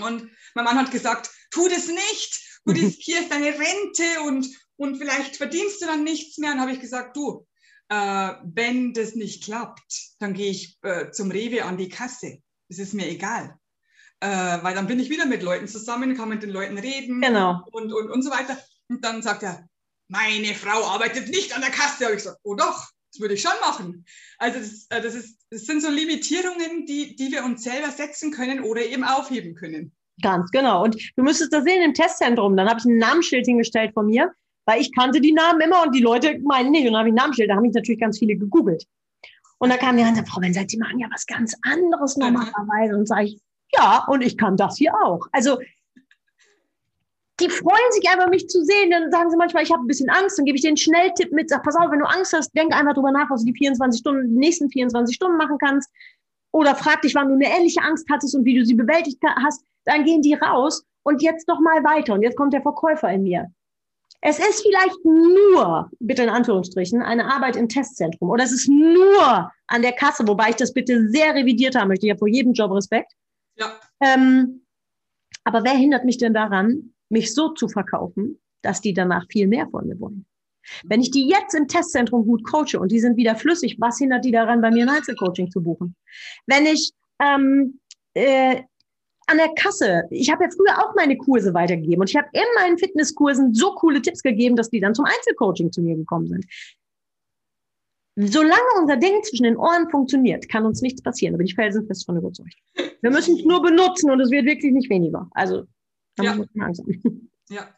und 0.00 0.30
mein 0.54 0.64
Mann 0.64 0.78
hat 0.78 0.90
gesagt, 0.90 1.30
tu 1.50 1.68
das 1.68 1.88
nicht 1.88 2.46
du 2.66 2.72
riskierst 2.72 3.30
deine 3.30 3.58
Rente 3.58 4.20
und, 4.26 4.46
und 4.76 4.96
vielleicht 4.96 5.36
verdienst 5.36 5.80
du 5.80 5.86
dann 5.86 6.04
nichts 6.04 6.38
mehr. 6.38 6.52
Und 6.52 6.60
habe 6.60 6.72
ich 6.72 6.80
gesagt, 6.80 7.16
du, 7.16 7.46
äh, 7.88 8.34
wenn 8.44 8.92
das 8.92 9.14
nicht 9.14 9.44
klappt, 9.44 10.16
dann 10.18 10.34
gehe 10.34 10.50
ich 10.50 10.78
äh, 10.82 11.10
zum 11.10 11.30
Rewe 11.30 11.64
an 11.64 11.78
die 11.78 11.88
Kasse. 11.88 12.42
Das 12.68 12.78
ist 12.78 12.94
mir 12.94 13.08
egal. 13.08 13.58
Äh, 14.20 14.28
weil 14.62 14.74
dann 14.74 14.86
bin 14.86 14.98
ich 14.98 15.10
wieder 15.10 15.26
mit 15.26 15.42
Leuten 15.42 15.68
zusammen, 15.68 16.16
kann 16.16 16.28
mit 16.28 16.42
den 16.42 16.50
Leuten 16.50 16.78
reden 16.78 17.20
genau. 17.20 17.62
und, 17.70 17.92
und, 17.92 18.10
und 18.10 18.22
so 18.22 18.30
weiter. 18.30 18.58
Und 18.88 19.04
dann 19.04 19.22
sagt 19.22 19.42
er, 19.42 19.68
meine 20.08 20.54
Frau 20.54 20.84
arbeitet 20.84 21.28
nicht 21.28 21.54
an 21.54 21.60
der 21.60 21.70
Kasse. 21.70 22.04
Habe 22.04 22.14
ich 22.14 22.22
gesagt, 22.22 22.40
oh 22.42 22.54
doch, 22.54 22.86
das 23.12 23.20
würde 23.20 23.34
ich 23.34 23.42
schon 23.42 23.52
machen. 23.60 24.04
Also 24.38 24.58
das, 24.58 24.86
äh, 24.90 25.02
das, 25.02 25.14
ist, 25.14 25.38
das 25.50 25.66
sind 25.66 25.82
so 25.82 25.90
Limitierungen, 25.90 26.86
die, 26.86 27.16
die 27.16 27.30
wir 27.30 27.44
uns 27.44 27.62
selber 27.62 27.90
setzen 27.90 28.30
können 28.30 28.60
oder 28.60 28.82
eben 28.82 29.04
aufheben 29.04 29.54
können. 29.54 29.92
Ganz 30.22 30.50
genau. 30.50 30.84
Und 30.84 30.96
du 31.16 31.22
müsstest 31.22 31.52
das 31.52 31.64
sehen 31.64 31.82
im 31.82 31.92
Testzentrum. 31.94 32.56
Dann 32.56 32.68
habe 32.68 32.80
ich 32.80 32.86
ein 32.86 32.98
Namensschild 32.98 33.46
hingestellt 33.46 33.92
von 33.92 34.06
mir, 34.06 34.32
weil 34.64 34.80
ich 34.80 34.94
kannte 34.94 35.20
die 35.20 35.32
Namen 35.32 35.60
immer 35.60 35.82
und 35.82 35.94
die 35.94 36.00
Leute 36.00 36.38
meinen 36.38 36.70
nicht. 36.70 36.86
Und 36.86 36.92
dann 36.92 37.00
habe 37.00 37.08
ich 37.08 37.12
ein 37.12 37.16
Namensschild. 37.16 37.50
Da 37.50 37.56
haben 37.56 37.62
mich 37.62 37.74
natürlich 37.74 38.00
ganz 38.00 38.18
viele 38.18 38.36
gegoogelt. 38.36 38.84
Und 39.58 39.70
da 39.70 39.76
kam 39.76 39.96
jemand, 39.96 40.28
Frau 40.28 40.40
Benseit, 40.40 40.70
Sie 40.70 40.78
machen 40.78 40.98
ja 40.98 41.08
was 41.12 41.26
ganz 41.26 41.56
anderes 41.62 42.16
normalerweise. 42.16 42.96
Und 42.96 43.06
sage 43.06 43.24
ich, 43.24 43.40
ja, 43.72 44.04
und 44.08 44.22
ich 44.22 44.36
kann 44.36 44.56
das 44.56 44.76
hier 44.76 44.94
auch. 45.04 45.26
Also 45.32 45.58
die 47.40 47.50
freuen 47.50 47.92
sich 47.92 48.08
einfach, 48.08 48.28
mich 48.28 48.48
zu 48.48 48.64
sehen. 48.64 48.90
Dann 48.90 49.10
sagen 49.10 49.30
sie 49.30 49.36
manchmal, 49.36 49.62
ich 49.62 49.70
habe 49.70 49.82
ein 49.82 49.86
bisschen 49.86 50.08
Angst. 50.08 50.38
Dann 50.38 50.46
gebe 50.46 50.56
ich 50.56 50.66
einen 50.66 50.76
Schnelltipp 50.76 51.32
mit. 51.32 51.50
Sag, 51.50 51.62
pass 51.62 51.76
auf, 51.76 51.90
wenn 51.90 51.98
du 51.98 52.06
Angst 52.06 52.32
hast, 52.32 52.54
denk 52.56 52.74
einfach 52.74 52.94
drüber 52.94 53.12
nach, 53.12 53.28
was 53.30 53.40
du 53.40 53.52
die 53.52 53.58
24 53.58 54.00
Stunden, 54.00 54.28
die 54.28 54.38
nächsten 54.38 54.70
24 54.70 55.14
Stunden 55.14 55.36
machen 55.36 55.58
kannst. 55.58 55.90
Oder 56.52 56.74
frag 56.74 57.02
dich, 57.02 57.14
wann 57.14 57.28
du 57.28 57.34
eine 57.34 57.54
ähnliche 57.54 57.82
Angst 57.82 58.06
hattest 58.10 58.34
und 58.34 58.44
wie 58.44 58.58
du 58.58 58.64
sie 58.64 58.74
bewältigt 58.74 59.18
hast 59.22 59.62
dann 59.86 60.04
gehen 60.04 60.20
die 60.20 60.34
raus 60.34 60.84
und 61.02 61.22
jetzt 61.22 61.48
noch 61.48 61.60
mal 61.60 61.82
weiter. 61.82 62.12
Und 62.12 62.22
jetzt 62.22 62.36
kommt 62.36 62.52
der 62.52 62.62
Verkäufer 62.62 63.10
in 63.10 63.22
mir. 63.22 63.50
Es 64.20 64.38
ist 64.38 64.62
vielleicht 64.62 65.04
nur, 65.04 65.90
bitte 66.00 66.22
in 66.22 66.28
Anführungsstrichen, 66.28 67.02
eine 67.02 67.26
Arbeit 67.26 67.56
im 67.56 67.68
Testzentrum 67.68 68.30
oder 68.30 68.44
es 68.44 68.52
ist 68.52 68.68
nur 68.68 69.50
an 69.66 69.82
der 69.82 69.92
Kasse, 69.92 70.26
wobei 70.26 70.50
ich 70.50 70.56
das 70.56 70.72
bitte 70.72 71.08
sehr 71.08 71.34
revidiert 71.34 71.76
haben 71.76 71.88
möchte. 71.88 72.06
Ich 72.06 72.10
habe 72.10 72.18
vor 72.18 72.28
jedem 72.28 72.52
Job 72.52 72.72
Respekt. 72.72 73.12
Ja. 73.56 73.78
Ähm, 74.00 74.62
aber 75.44 75.64
wer 75.64 75.74
hindert 75.74 76.04
mich 76.04 76.18
denn 76.18 76.34
daran, 76.34 76.94
mich 77.08 77.34
so 77.34 77.50
zu 77.50 77.68
verkaufen, 77.68 78.40
dass 78.62 78.80
die 78.80 78.94
danach 78.94 79.26
viel 79.30 79.46
mehr 79.46 79.68
von 79.68 79.86
mir 79.86 79.98
wollen. 80.00 80.26
Wenn 80.84 81.00
ich 81.00 81.10
die 81.10 81.28
jetzt 81.28 81.54
im 81.54 81.68
Testzentrum 81.68 82.26
gut 82.26 82.44
coache 82.44 82.80
und 82.80 82.90
die 82.90 82.98
sind 82.98 83.16
wieder 83.16 83.36
flüssig, 83.36 83.76
was 83.78 83.98
hindert 83.98 84.24
die 84.24 84.32
daran, 84.32 84.60
bei 84.60 84.70
mir 84.70 84.84
ein 84.84 84.96
Einzelcoaching 84.96 85.50
zu 85.50 85.62
buchen? 85.62 85.94
Wenn 86.46 86.66
ich 86.66 86.92
ähm, 87.22 87.78
äh, 88.14 88.62
an 89.28 89.38
der 89.38 89.48
Kasse, 89.54 90.04
ich 90.10 90.30
habe 90.30 90.44
ja 90.44 90.50
früher 90.50 90.78
auch 90.84 90.94
meine 90.94 91.16
Kurse 91.16 91.52
weitergegeben 91.52 92.00
und 92.00 92.08
ich 92.10 92.16
habe 92.16 92.28
in 92.32 92.44
meinen 92.54 92.78
Fitnesskursen 92.78 93.54
so 93.54 93.74
coole 93.74 94.00
Tipps 94.00 94.22
gegeben, 94.22 94.54
dass 94.56 94.70
die 94.70 94.80
dann 94.80 94.94
zum 94.94 95.04
Einzelcoaching 95.04 95.72
zu 95.72 95.82
mir 95.82 95.96
gekommen 95.96 96.28
sind. 96.28 96.46
Solange 98.18 98.62
unser 98.80 98.96
Ding 98.96 99.22
zwischen 99.24 99.42
den 99.42 99.56
Ohren 99.56 99.90
funktioniert, 99.90 100.48
kann 100.48 100.64
uns 100.64 100.80
nichts 100.80 101.02
passieren. 101.02 101.34
Da 101.34 101.38
bin 101.38 101.46
ich 101.46 101.54
felsenfest 101.54 102.06
von 102.06 102.16
überzeugt. 102.16 102.54
Wir 103.02 103.10
müssen 103.10 103.36
es 103.36 103.44
nur 103.44 103.60
benutzen 103.62 104.10
und 104.10 104.20
es 104.20 104.30
wird 104.30 104.46
wirklich 104.46 104.72
nicht 104.72 104.88
weniger. 104.88 105.28
Also, 105.32 105.64
da 106.16 106.24
Ja. 106.24 106.34
muss 106.34 106.46
man 106.54 106.68
haben. 106.68 107.30
Ja. 107.48 107.68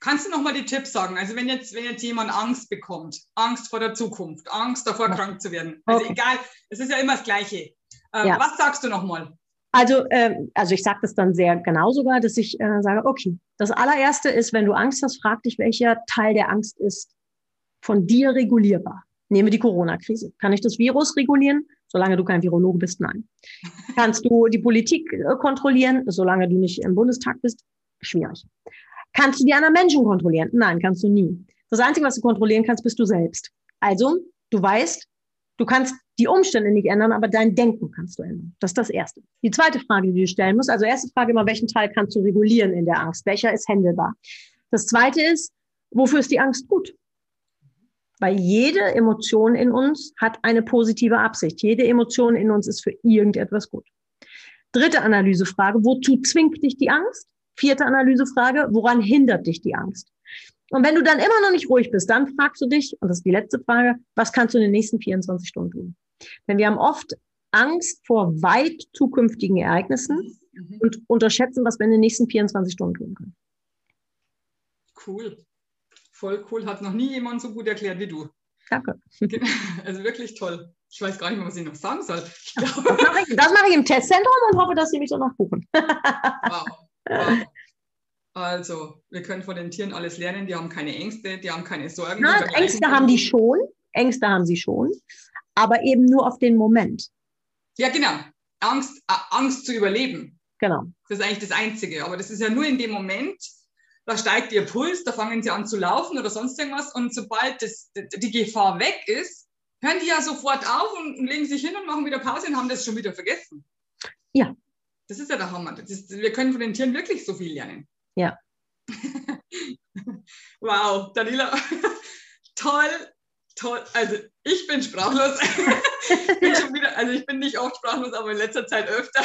Kannst 0.00 0.26
du 0.26 0.30
noch 0.30 0.40
mal 0.40 0.54
die 0.54 0.64
Tipps 0.64 0.92
sagen? 0.92 1.18
Also 1.18 1.34
wenn 1.36 1.48
jetzt, 1.48 1.74
wenn 1.74 1.84
jetzt 1.84 2.02
jemand 2.02 2.30
Angst 2.32 2.70
bekommt, 2.70 3.20
Angst 3.34 3.68
vor 3.68 3.80
der 3.80 3.92
Zukunft, 3.94 4.50
Angst 4.50 4.86
davor, 4.86 5.08
Ja. 5.08 5.14
krank 5.16 5.42
zu 5.42 5.50
werden. 5.50 5.82
Also 5.84 6.04
Okay. 6.04 6.12
egal, 6.12 6.36
es 6.70 6.78
ist 6.78 6.90
ja 6.90 6.98
immer 6.98 7.14
das 7.16 7.24
Gleiche. 7.24 7.72
Ähm, 8.14 8.26
Ja. 8.28 8.38
Was 8.38 8.56
sagst 8.56 8.84
du 8.84 8.88
noch 8.88 9.02
mal? 9.02 9.36
Also, 9.72 10.04
ähm, 10.10 10.50
also 10.54 10.74
ich 10.74 10.82
sage 10.82 11.00
das 11.02 11.14
dann 11.14 11.34
sehr 11.34 11.56
genau 11.56 11.90
sogar, 11.90 12.20
dass 12.20 12.36
ich 12.36 12.58
äh, 12.60 12.82
sage, 12.82 13.04
okay, 13.04 13.36
das 13.58 13.70
allererste 13.70 14.30
ist, 14.30 14.52
wenn 14.52 14.64
du 14.64 14.72
Angst 14.72 15.02
hast, 15.02 15.20
frag 15.20 15.42
dich, 15.42 15.58
welcher 15.58 15.98
Teil 16.06 16.34
der 16.34 16.50
Angst 16.50 16.78
ist 16.80 17.14
von 17.82 18.06
dir 18.06 18.30
regulierbar. 18.30 19.02
Nehme 19.28 19.50
die 19.50 19.58
Corona-Krise. 19.58 20.32
Kann 20.38 20.52
ich 20.52 20.62
das 20.62 20.78
Virus 20.78 21.16
regulieren? 21.16 21.66
Solange 21.88 22.16
du 22.16 22.24
kein 22.24 22.42
Virologe 22.42 22.78
bist, 22.78 23.00
nein. 23.00 23.28
Kannst 23.94 24.24
du 24.24 24.46
die 24.48 24.58
Politik 24.58 25.12
äh, 25.12 25.36
kontrollieren? 25.38 26.04
Solange 26.06 26.48
du 26.48 26.56
nicht 26.56 26.82
im 26.82 26.94
Bundestag 26.94 27.40
bist, 27.42 27.64
schwierig. 28.00 28.44
Kannst 29.12 29.40
du 29.40 29.44
die 29.44 29.52
anderen 29.52 29.74
Menschen 29.74 30.04
kontrollieren? 30.04 30.50
Nein, 30.52 30.78
kannst 30.80 31.02
du 31.02 31.08
nie. 31.08 31.44
Das 31.70 31.80
Einzige, 31.80 32.06
was 32.06 32.16
du 32.16 32.20
kontrollieren 32.20 32.64
kannst, 32.64 32.84
bist 32.84 32.98
du 32.98 33.04
selbst. 33.04 33.50
Also, 33.80 34.18
du 34.50 34.62
weißt, 34.62 35.06
du 35.58 35.66
kannst 35.66 35.94
die 36.18 36.26
Umstände 36.26 36.70
nicht 36.70 36.86
ändern, 36.86 37.12
aber 37.12 37.28
dein 37.28 37.54
Denken 37.54 37.90
kannst 37.90 38.18
du 38.18 38.22
ändern. 38.22 38.54
Das 38.60 38.70
ist 38.70 38.78
das 38.78 38.90
Erste. 38.90 39.22
Die 39.42 39.50
zweite 39.50 39.78
Frage, 39.80 40.12
die 40.12 40.20
du 40.20 40.26
stellen 40.26 40.56
musst, 40.56 40.70
also 40.70 40.84
erste 40.84 41.10
Frage 41.12 41.32
immer, 41.32 41.46
welchen 41.46 41.68
Teil 41.68 41.90
kannst 41.92 42.16
du 42.16 42.20
regulieren 42.20 42.72
in 42.72 42.86
der 42.86 43.00
Angst? 43.00 43.26
Welcher 43.26 43.52
ist 43.52 43.68
händelbar? 43.68 44.14
Das 44.70 44.86
zweite 44.86 45.20
ist, 45.20 45.52
wofür 45.90 46.20
ist 46.20 46.30
die 46.30 46.40
Angst 46.40 46.66
gut? 46.68 46.94
Weil 48.20 48.38
jede 48.38 48.80
Emotion 48.94 49.54
in 49.54 49.70
uns 49.70 50.12
hat 50.18 50.38
eine 50.42 50.62
positive 50.62 51.18
Absicht. 51.18 51.62
Jede 51.62 51.86
Emotion 51.86 52.34
in 52.34 52.50
uns 52.50 52.66
ist 52.66 52.82
für 52.82 52.96
irgendetwas 53.02 53.70
gut. 53.70 53.86
Dritte 54.72 55.02
Analysefrage, 55.02 55.78
wozu 55.84 56.20
zwingt 56.22 56.62
dich 56.62 56.76
die 56.76 56.90
Angst? 56.90 57.28
Vierte 57.56 57.86
Analysefrage, 57.86 58.68
woran 58.70 59.00
hindert 59.00 59.46
dich 59.46 59.60
die 59.60 59.74
Angst? 59.74 60.12
Und 60.70 60.84
wenn 60.84 60.94
du 60.94 61.02
dann 61.02 61.18
immer 61.18 61.40
noch 61.42 61.50
nicht 61.50 61.68
ruhig 61.70 61.90
bist, 61.90 62.10
dann 62.10 62.34
fragst 62.36 62.60
du 62.60 62.66
dich, 62.66 62.96
und 63.00 63.08
das 63.08 63.18
ist 63.18 63.24
die 63.24 63.30
letzte 63.30 63.58
Frage, 63.60 63.94
was 64.14 64.32
kannst 64.32 64.54
du 64.54 64.58
in 64.58 64.62
den 64.64 64.72
nächsten 64.72 65.00
24 65.00 65.48
Stunden 65.48 65.70
tun? 65.70 65.96
Denn 66.46 66.58
wir 66.58 66.66
haben 66.66 66.78
oft 66.78 67.14
Angst 67.52 68.06
vor 68.06 68.32
weit 68.42 68.82
zukünftigen 68.92 69.56
Ereignissen 69.56 70.38
Mhm. 70.58 70.78
und 70.80 71.02
unterschätzen, 71.06 71.64
was 71.64 71.78
wir 71.78 71.84
in 71.84 71.92
den 71.92 72.00
nächsten 72.00 72.28
24 72.28 72.72
Stunden 72.72 72.94
tun 72.94 73.14
können. 73.14 73.36
Cool. 75.06 75.36
Voll 76.12 76.44
cool. 76.50 76.66
Hat 76.66 76.82
noch 76.82 76.92
nie 76.92 77.10
jemand 77.12 77.40
so 77.40 77.52
gut 77.54 77.68
erklärt 77.68 77.98
wie 77.98 78.08
du. 78.08 78.28
Danke. 78.68 79.00
Also 79.84 80.02
wirklich 80.02 80.34
toll. 80.34 80.74
Ich 80.90 81.00
weiß 81.00 81.18
gar 81.18 81.30
nicht 81.30 81.38
mehr, 81.38 81.46
was 81.46 81.56
ich 81.56 81.64
noch 81.64 81.74
sagen 81.74 82.02
soll. 82.02 82.22
Das 82.56 82.76
mache 82.76 83.20
ich, 83.26 83.36
das 83.36 83.52
mache 83.52 83.68
ich 83.68 83.74
im 83.74 83.84
Testzentrum 83.84 84.32
und 84.50 84.58
hoffe, 84.58 84.74
dass 84.74 84.90
sie 84.90 84.98
mich 84.98 85.10
danach 85.10 85.34
buchen. 85.36 85.66
wow. 85.72 86.66
wow. 87.08 87.38
Also, 88.38 89.02
wir 89.10 89.22
können 89.22 89.42
von 89.42 89.56
den 89.56 89.70
Tieren 89.70 89.92
alles 89.92 90.18
lernen. 90.18 90.46
Die 90.46 90.54
haben 90.54 90.68
keine 90.68 90.94
Ängste, 90.94 91.38
die 91.38 91.50
haben 91.50 91.64
keine 91.64 91.90
Sorgen. 91.90 92.22
Nein, 92.22 92.44
die 92.48 92.54
Ängste 92.54 92.86
haben 92.88 93.06
die 93.06 93.18
schon. 93.18 93.58
Ängste 93.92 94.28
haben 94.28 94.46
sie 94.46 94.56
schon. 94.56 94.90
Aber 95.54 95.82
eben 95.82 96.04
nur 96.04 96.26
auf 96.26 96.38
den 96.38 96.56
Moment. 96.56 97.08
Ja, 97.76 97.88
genau. 97.88 98.12
Angst, 98.60 98.98
äh, 99.08 99.14
Angst 99.30 99.66
zu 99.66 99.72
überleben. 99.72 100.38
Genau. 100.60 100.84
Das 101.08 101.18
ist 101.18 101.24
eigentlich 101.24 101.48
das 101.48 101.52
Einzige. 101.52 102.04
Aber 102.04 102.16
das 102.16 102.30
ist 102.30 102.40
ja 102.40 102.48
nur 102.48 102.64
in 102.64 102.78
dem 102.78 102.90
Moment, 102.90 103.36
da 104.04 104.16
steigt 104.16 104.52
ihr 104.52 104.64
Puls, 104.64 105.04
da 105.04 105.12
fangen 105.12 105.42
sie 105.42 105.50
an 105.50 105.66
zu 105.66 105.76
laufen 105.76 106.18
oder 106.18 106.30
sonst 106.30 106.58
irgendwas. 106.58 106.94
Und 106.94 107.14
sobald 107.14 107.60
das, 107.62 107.90
die 107.94 108.30
Gefahr 108.30 108.78
weg 108.78 109.02
ist, 109.06 109.48
hören 109.82 109.98
die 110.02 110.08
ja 110.08 110.20
sofort 110.20 110.66
auf 110.66 110.98
und 110.98 111.26
legen 111.26 111.46
sich 111.46 111.62
hin 111.62 111.76
und 111.76 111.86
machen 111.86 112.06
wieder 112.06 112.18
Pause 112.18 112.48
und 112.48 112.56
haben 112.56 112.68
das 112.68 112.84
schon 112.84 112.96
wieder 112.96 113.12
vergessen. 113.12 113.64
Ja. 114.32 114.54
Das 115.08 115.18
ist 115.18 115.30
ja 115.30 115.36
der 115.36 115.50
Hammer. 115.50 115.78
Ist, 115.78 116.10
wir 116.10 116.32
können 116.32 116.52
von 116.52 116.60
den 116.60 116.74
Tieren 116.74 116.94
wirklich 116.94 117.24
so 117.24 117.34
viel 117.34 117.52
lernen. 117.52 117.88
Ja. 118.16 118.38
wow, 120.60 121.12
Daniela, 121.12 121.52
toll, 122.56 122.90
toll. 123.54 123.84
Also 123.94 124.16
ich 124.44 124.66
bin 124.66 124.82
sprachlos. 124.82 125.38
ich 126.08 126.40
bin 126.40 126.54
schon 126.54 126.74
wieder, 126.74 126.96
also 126.96 127.12
ich 127.12 127.26
bin 127.26 127.38
nicht 127.38 127.58
oft 127.58 127.76
sprachlos, 127.76 128.12
aber 128.14 128.32
in 128.32 128.38
letzter 128.38 128.66
Zeit 128.66 128.88
öfter. 128.88 129.22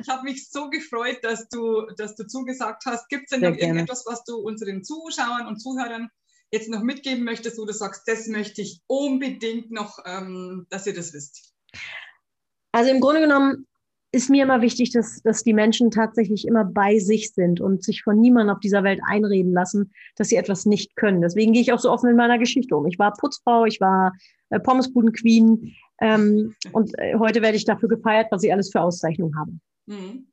Ich 0.00 0.08
habe 0.08 0.24
mich 0.24 0.48
so 0.50 0.70
gefreut, 0.70 1.18
dass 1.22 1.48
du, 1.48 1.86
dass 1.96 2.16
du 2.16 2.26
zugesagt 2.26 2.84
hast. 2.86 3.08
Gibt 3.08 3.24
es 3.24 3.30
denn 3.30 3.40
Sehr 3.40 3.50
noch 3.50 3.56
gerne. 3.56 3.72
irgendetwas, 3.74 4.04
was 4.06 4.24
du 4.24 4.36
unseren 4.36 4.82
Zuschauern 4.82 5.46
und 5.46 5.60
Zuhörern 5.60 6.10
jetzt 6.50 6.68
noch 6.68 6.82
mitgeben 6.82 7.24
möchtest, 7.24 7.58
wo 7.58 7.66
du 7.66 7.72
sagst, 7.72 8.02
das 8.06 8.26
möchte 8.26 8.62
ich 8.62 8.80
unbedingt 8.86 9.70
noch, 9.70 9.98
ähm, 10.06 10.66
dass 10.70 10.86
ihr 10.86 10.94
das 10.94 11.12
wisst? 11.12 11.52
Also 12.72 12.90
im 12.90 13.00
Grunde 13.00 13.20
genommen 13.20 13.67
ist 14.10 14.30
mir 14.30 14.42
immer 14.42 14.62
wichtig, 14.62 14.90
dass, 14.90 15.20
dass 15.22 15.42
die 15.42 15.52
Menschen 15.52 15.90
tatsächlich 15.90 16.46
immer 16.46 16.64
bei 16.64 16.98
sich 16.98 17.34
sind 17.34 17.60
und 17.60 17.84
sich 17.84 18.02
von 18.02 18.18
niemandem 18.18 18.56
auf 18.56 18.60
dieser 18.60 18.82
Welt 18.82 19.00
einreden 19.06 19.52
lassen, 19.52 19.92
dass 20.16 20.28
sie 20.28 20.36
etwas 20.36 20.64
nicht 20.64 20.96
können. 20.96 21.20
Deswegen 21.20 21.52
gehe 21.52 21.60
ich 21.60 21.72
auch 21.72 21.78
so 21.78 21.90
offen 21.90 22.10
in 22.10 22.16
meiner 22.16 22.38
Geschichte 22.38 22.74
um. 22.74 22.86
Ich 22.86 22.98
war 22.98 23.12
Putzfrau, 23.12 23.66
ich 23.66 23.80
war 23.80 24.12
äh, 24.48 24.60
Pommesbuden-Queen 24.60 25.74
ähm, 26.00 26.54
und 26.72 26.98
äh, 26.98 27.16
heute 27.18 27.42
werde 27.42 27.56
ich 27.56 27.66
dafür 27.66 27.88
gefeiert, 27.88 28.28
was 28.30 28.42
ich 28.42 28.52
alles 28.52 28.70
für 28.70 28.80
Auszeichnungen 28.80 29.38
habe. 29.38 29.52
Mhm. 29.86 30.26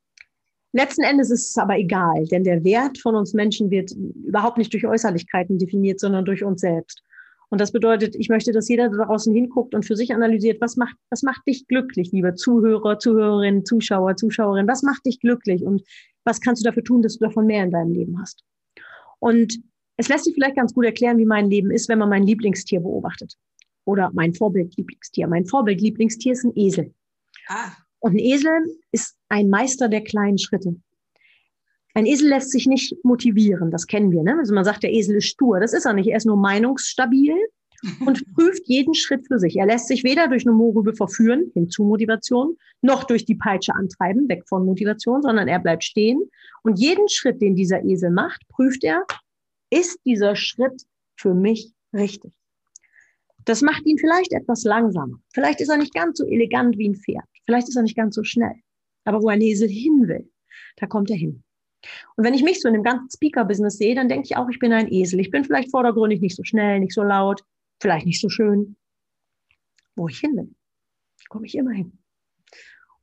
Letzten 0.72 1.04
Endes 1.04 1.32
ist 1.32 1.50
es 1.50 1.58
aber 1.58 1.78
egal, 1.78 2.26
denn 2.26 2.44
der 2.44 2.64
Wert 2.64 2.98
von 2.98 3.16
uns 3.16 3.34
Menschen 3.34 3.72
wird 3.72 3.92
überhaupt 3.92 4.58
nicht 4.58 4.74
durch 4.74 4.86
Äußerlichkeiten 4.86 5.58
definiert, 5.58 6.00
sondern 6.02 6.26
durch 6.26 6.44
uns 6.44 6.62
selbst. 6.62 7.02
Und 7.50 7.62
das 7.62 7.72
bedeutet, 7.72 8.16
ich 8.16 8.30
möchte, 8.30 8.52
dass 8.52 8.68
jeder 8.68 8.90
da 8.90 9.06
draußen 9.06 9.34
hinguckt 9.34 9.76
und 9.76 9.86
für 9.86 9.96
sich 9.96 10.14
analysiert, 10.14 10.62
was 10.62 10.78
macht, 10.78 10.96
was 11.10 11.24
macht 11.24 11.46
dich 11.48 11.68
glücklich, 11.68 12.12
liebe 12.12 12.34
Zuhörer, 12.36 13.00
Zuhörerinnen, 13.00 13.66
Zuschauer, 13.66 14.16
Zuschauerinnen, 14.16 14.68
was 14.68 14.84
macht 14.84 15.06
dich 15.06 15.20
glücklich 15.20 15.64
und 15.64 15.84
was 16.24 16.42
kannst 16.42 16.64
du 16.64 16.68
dafür 16.68 16.84
tun, 16.84 17.02
dass 17.02 17.18
du 17.18 17.26
davon 17.26 17.46
mehr 17.46 17.64
in 17.64 17.72
deinem 17.72 17.94
Leben 17.94 18.20
hast? 18.20 18.44
Und 19.20 19.60
es 19.98 20.10
lässt 20.10 20.26
sich 20.26 20.34
vielleicht 20.34 20.56
ganz 20.56 20.74
gut 20.74 20.86
erklären, 20.86 21.18
wie 21.18 21.26
mein 21.26 21.50
Leben 21.50 21.72
ist, 21.72 21.88
wenn 21.88 22.00
man 22.00 22.10
mein 22.10 22.24
Lieblingstier 22.24 22.82
beobachtet. 22.82 23.36
Oder 23.86 24.12
mein 24.14 24.34
Vorbild-Lieblingstier. 24.34 25.28
Mein 25.28 25.46
Vorbild-Lieblingstier 25.46 26.34
ist 26.34 26.44
ein 26.44 26.54
Esel. 26.56 26.94
Ah, 27.48 27.72
Und 28.00 28.14
ein 28.14 28.20
Esel 28.20 28.52
ist 28.92 29.16
ein 29.30 29.50
Meister 29.50 29.88
der 29.88 30.04
kleinen 30.04 30.38
Schritte. 30.38 30.76
Ein 31.96 32.06
Esel 32.06 32.28
lässt 32.28 32.52
sich 32.52 32.68
nicht 32.68 32.94
motivieren, 33.06 33.72
das 33.72 33.88
kennen 33.88 34.12
wir. 34.12 34.22
Ne? 34.22 34.36
Also 34.38 34.54
man 34.54 34.66
sagt, 34.66 34.84
der 34.84 34.92
Esel 34.92 35.16
ist 35.16 35.28
stur. 35.28 35.62
Das 35.62 35.72
ist 35.72 35.86
er 35.86 35.94
nicht. 35.94 36.08
Er 36.08 36.18
ist 36.18 36.26
nur 36.26 36.36
meinungsstabil 36.36 37.34
und 38.06 38.36
prüft 38.36 38.68
jeden 38.68 38.94
Schritt 38.94 39.26
für 39.28 39.40
sich. 39.40 39.56
Er 39.56 39.66
lässt 39.66 39.88
sich 39.88 40.04
weder 40.04 40.28
durch 40.28 40.46
eine 40.46 40.54
Mohrrübe 40.54 40.94
verführen, 40.94 41.52
hin 41.54 41.70
zu 41.70 41.86
Motivation, 41.86 42.58
noch 42.82 43.06
durch 43.06 43.24
die 43.24 43.36
Peitsche 43.36 43.74
antreiben, 43.74 44.28
weg 44.28 44.44
von 44.46 44.66
Motivation, 44.66 45.22
sondern 45.22 45.48
er 45.48 45.60
bleibt 45.60 45.86
stehen. 45.86 46.22
Und 46.64 46.80
jeden 46.80 47.08
Schritt, 47.08 47.42
den 47.42 47.56
dieser 47.56 47.82
Esel 47.86 48.12
macht, 48.12 48.46
prüft 48.50 48.84
er, 48.84 49.06
ist 49.70 49.98
dieser 50.06 50.36
Schritt 50.36 50.84
für 51.16 51.34
mich 51.34 51.72
richtig? 51.94 52.34
Das 53.46 53.62
macht 53.62 53.86
ihn 53.86 53.98
vielleicht 53.98 54.34
etwas 54.34 54.66
langsamer. 54.66 55.18
Vielleicht 55.34 55.62
ist 55.62 55.70
er 55.70 55.78
nicht 55.78 55.94
ganz 55.94 56.18
so 56.18 56.26
elegant 56.26 56.78
wie 56.78 56.90
ein 56.90 56.96
Pferd. 56.96 57.24
Vielleicht 57.46 57.70
ist 57.70 57.78
er 57.78 57.84
nicht 57.84 57.96
ganz 57.96 58.16
so 58.16 58.24
schnell. 58.26 58.56
Aber 59.06 59.24
wo 59.24 59.30
ein 59.30 59.40
Esel 59.40 59.70
hin 59.70 60.10
will, 60.10 60.30
da 60.76 60.88
kommt 60.88 61.10
er 61.10 61.16
hin. 61.16 61.45
Und 62.16 62.24
wenn 62.24 62.34
ich 62.34 62.44
mich 62.44 62.62
so 62.62 62.68
in 62.68 62.74
dem 62.74 62.84
ganzen 62.84 63.10
Speaker-Business 63.10 63.78
sehe, 63.78 63.96
dann 63.96 64.10
denke 64.10 64.26
ich 64.26 64.38
auch, 64.38 64.50
ich 64.50 64.60
bin 64.60 64.74
ein 64.74 64.92
Esel. 64.92 65.20
Ich 65.20 65.32
bin 65.32 65.44
vielleicht 65.44 65.72
vordergründig 65.72 66.22
nicht 66.22 66.36
so 66.36 66.44
schnell, 66.44 66.80
nicht 66.80 66.94
so 66.94 67.04
laut, 67.04 67.44
vielleicht 67.82 68.06
nicht 68.06 68.22
so 68.22 68.30
schön. 68.30 68.76
Wo 69.96 70.08
ich 70.08 70.20
hin 70.20 70.36
will, 70.36 70.54
komme 71.30 71.46
ich 71.46 71.56
immer 71.56 71.72
hin. 71.72 71.98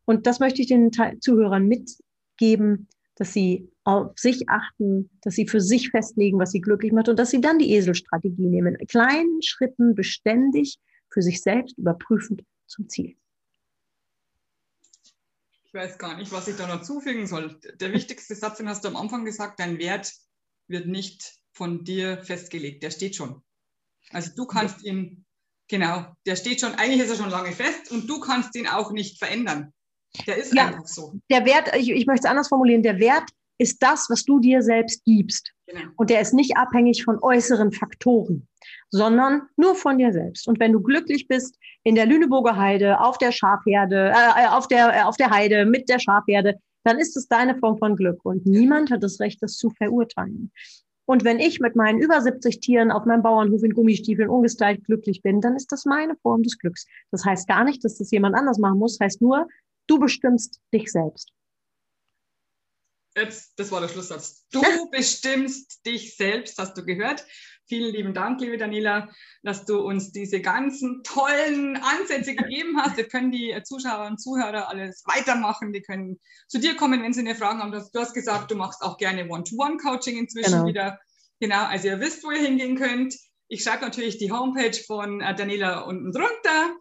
Und 0.04 0.26
das 0.26 0.40
möchte 0.40 0.60
ich 0.60 0.68
den 0.68 0.90
Zuhörern 1.20 1.66
mitgeben, 1.66 2.88
dass 3.16 3.32
sie 3.32 3.68
auf 3.84 4.12
sich 4.16 4.48
achten, 4.48 5.10
dass 5.22 5.34
sie 5.34 5.46
für 5.46 5.60
sich 5.60 5.90
festlegen, 5.90 6.38
was 6.38 6.50
sie 6.50 6.60
glücklich 6.60 6.92
macht 6.92 7.08
und 7.08 7.18
dass 7.18 7.30
sie 7.30 7.40
dann 7.40 7.58
die 7.58 7.72
Eselstrategie 7.74 8.46
nehmen. 8.46 8.74
In 8.74 8.86
kleinen 8.86 9.42
Schritten 9.42 9.94
beständig 9.94 10.78
für 11.10 11.22
sich 11.22 11.42
selbst 11.42 11.78
überprüfend 11.78 12.42
zum 12.66 12.88
Ziel. 12.88 13.16
Ich 15.72 15.80
weiß 15.80 15.96
gar 15.96 16.16
nicht, 16.18 16.30
was 16.32 16.48
ich 16.48 16.56
da 16.56 16.66
noch 16.66 16.82
zufügen 16.82 17.26
soll. 17.26 17.58
Der 17.80 17.92
wichtigste 17.94 18.34
Satz, 18.34 18.58
den 18.58 18.68
hast 18.68 18.84
du 18.84 18.88
am 18.88 18.96
Anfang 18.96 19.24
gesagt, 19.24 19.58
dein 19.58 19.78
Wert 19.78 20.12
wird 20.68 20.86
nicht 20.86 21.34
von 21.54 21.82
dir 21.82 22.18
festgelegt, 22.18 22.82
der 22.82 22.90
steht 22.90 23.16
schon. 23.16 23.42
Also 24.10 24.32
du 24.36 24.46
kannst 24.46 24.82
ihn, 24.82 25.24
genau, 25.68 26.14
der 26.26 26.36
steht 26.36 26.60
schon, 26.60 26.74
eigentlich 26.74 27.00
ist 27.00 27.10
er 27.10 27.16
schon 27.16 27.30
lange 27.30 27.52
fest 27.52 27.90
und 27.90 28.06
du 28.08 28.20
kannst 28.20 28.54
ihn 28.54 28.66
auch 28.66 28.92
nicht 28.92 29.18
verändern. 29.18 29.72
Der 30.26 30.36
ist 30.36 30.52
Ja. 30.52 30.66
einfach 30.66 30.86
so. 30.86 31.14
Der 31.30 31.46
Wert, 31.46 31.74
ich, 31.74 31.88
ich 31.88 32.04
möchte 32.04 32.26
es 32.26 32.30
anders 32.30 32.48
formulieren, 32.48 32.82
der 32.82 32.98
Wert 32.98 33.30
ist 33.58 33.82
das, 33.82 34.08
was 34.10 34.24
du 34.24 34.40
dir 34.40 34.62
selbst 34.62 35.04
gibst. 35.04 35.52
Genau. 35.66 35.82
Und 35.96 36.10
der 36.10 36.20
ist 36.20 36.34
nicht 36.34 36.56
abhängig 36.56 37.04
von 37.04 37.18
äußeren 37.22 37.72
Faktoren, 37.72 38.48
sondern 38.90 39.42
nur 39.56 39.74
von 39.74 39.98
dir 39.98 40.12
selbst. 40.12 40.48
Und 40.48 40.60
wenn 40.60 40.72
du 40.72 40.80
glücklich 40.80 41.28
bist 41.28 41.56
in 41.84 41.94
der 41.94 42.06
Lüneburger 42.06 42.56
Heide, 42.56 43.00
auf 43.00 43.18
der 43.18 43.32
Schafherde, 43.32 44.12
äh, 44.14 44.48
auf 44.48 44.68
der, 44.68 44.94
äh, 44.94 45.02
auf 45.02 45.16
der 45.16 45.30
Heide 45.30 45.64
mit 45.64 45.88
der 45.88 45.98
Schafherde, 45.98 46.56
dann 46.84 46.98
ist 46.98 47.16
es 47.16 47.28
deine 47.28 47.56
Form 47.58 47.78
von 47.78 47.96
Glück. 47.96 48.24
Und 48.24 48.44
niemand 48.44 48.90
hat 48.90 49.02
das 49.02 49.20
Recht, 49.20 49.42
das 49.42 49.56
zu 49.56 49.70
verurteilen. 49.70 50.50
Und 51.04 51.24
wenn 51.24 51.40
ich 51.40 51.60
mit 51.60 51.76
meinen 51.76 52.00
über 52.00 52.20
70 52.20 52.60
Tieren 52.60 52.90
auf 52.90 53.04
meinem 53.04 53.22
Bauernhof 53.22 53.62
in 53.62 53.74
Gummistiefeln 53.74 54.28
ungestylt 54.28 54.84
glücklich 54.84 55.22
bin, 55.22 55.40
dann 55.40 55.56
ist 55.56 55.72
das 55.72 55.84
meine 55.84 56.16
Form 56.16 56.42
des 56.42 56.58
Glücks. 56.58 56.86
Das 57.10 57.24
heißt 57.24 57.48
gar 57.48 57.64
nicht, 57.64 57.84
dass 57.84 57.98
das 57.98 58.10
jemand 58.10 58.36
anders 58.36 58.58
machen 58.58 58.78
muss, 58.78 58.98
das 58.98 59.06
heißt 59.06 59.22
nur, 59.22 59.48
du 59.88 59.98
bestimmst 59.98 60.60
dich 60.72 60.90
selbst. 60.90 61.32
Jetzt, 63.16 63.52
das 63.56 63.70
war 63.70 63.80
der 63.80 63.88
Schlusssatz. 63.88 64.46
Du 64.52 64.90
bestimmst 64.90 65.84
dich 65.86 66.16
selbst, 66.16 66.58
hast 66.58 66.76
du 66.76 66.84
gehört. 66.84 67.24
Vielen 67.68 67.94
lieben 67.94 68.12
Dank, 68.12 68.40
liebe 68.40 68.58
Daniela, 68.58 69.08
dass 69.42 69.64
du 69.64 69.80
uns 69.80 70.12
diese 70.12 70.40
ganzen 70.40 71.02
tollen 71.04 71.76
Ansätze 71.76 72.34
gegeben 72.34 72.76
hast. 72.76 72.98
Jetzt 72.98 73.12
können 73.12 73.30
die 73.30 73.56
Zuschauer 73.64 74.06
und 74.08 74.20
Zuhörer 74.20 74.68
alles 74.68 75.04
weitermachen. 75.06 75.72
Die 75.72 75.80
können 75.80 76.20
zu 76.48 76.58
dir 76.58 76.76
kommen, 76.76 77.02
wenn 77.02 77.12
sie 77.14 77.20
eine 77.20 77.34
Frage 77.34 77.60
haben. 77.60 77.72
Du 77.72 78.00
hast 78.00 78.14
gesagt, 78.14 78.50
du 78.50 78.56
machst 78.56 78.82
auch 78.82 78.98
gerne 78.98 79.28
One-to-One-Coaching 79.28 80.18
inzwischen 80.18 80.52
genau. 80.52 80.66
wieder. 80.66 80.98
Genau, 81.40 81.64
also 81.64 81.88
ihr 81.88 82.00
wisst, 82.00 82.24
wo 82.24 82.30
ihr 82.30 82.42
hingehen 82.42 82.76
könnt. 82.76 83.16
Ich 83.48 83.62
schreibe 83.62 83.84
natürlich 83.84 84.18
die 84.18 84.32
Homepage 84.32 84.78
von 84.86 85.20
äh, 85.20 85.34
Daniela 85.34 85.80
unten 85.80 86.12
drunter. 86.12 86.76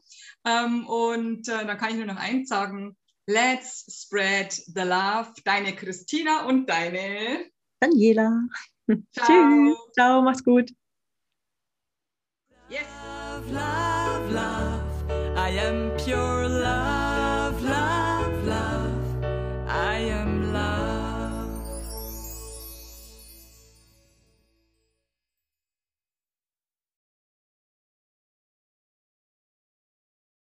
Ähm, 0.45 0.87
und 0.87 1.47
äh, 1.47 1.65
dann 1.65 1.77
kann 1.77 1.91
ich 1.91 1.97
nur 1.97 2.05
noch 2.05 2.17
eins 2.17 2.49
sagen. 2.49 2.97
Let's 3.31 3.85
spread 3.87 4.53
the 4.73 4.83
love. 4.83 5.31
Deine 5.45 5.73
Christina 5.73 6.45
und 6.45 6.65
deine 6.67 7.45
Daniela. 7.79 8.47
Ciao. 9.13 9.25
Tschüss. 9.25 9.77
Ciao, 9.93 10.21
mach's 10.21 10.43
gut. 10.43 10.69
Yes. 12.69 12.85
Love, 13.41 13.51
love, 13.51 14.31
love. 14.31 15.37
I 15.37 15.49
am 15.49 15.91
pure 15.97 16.47
love. 16.47 16.90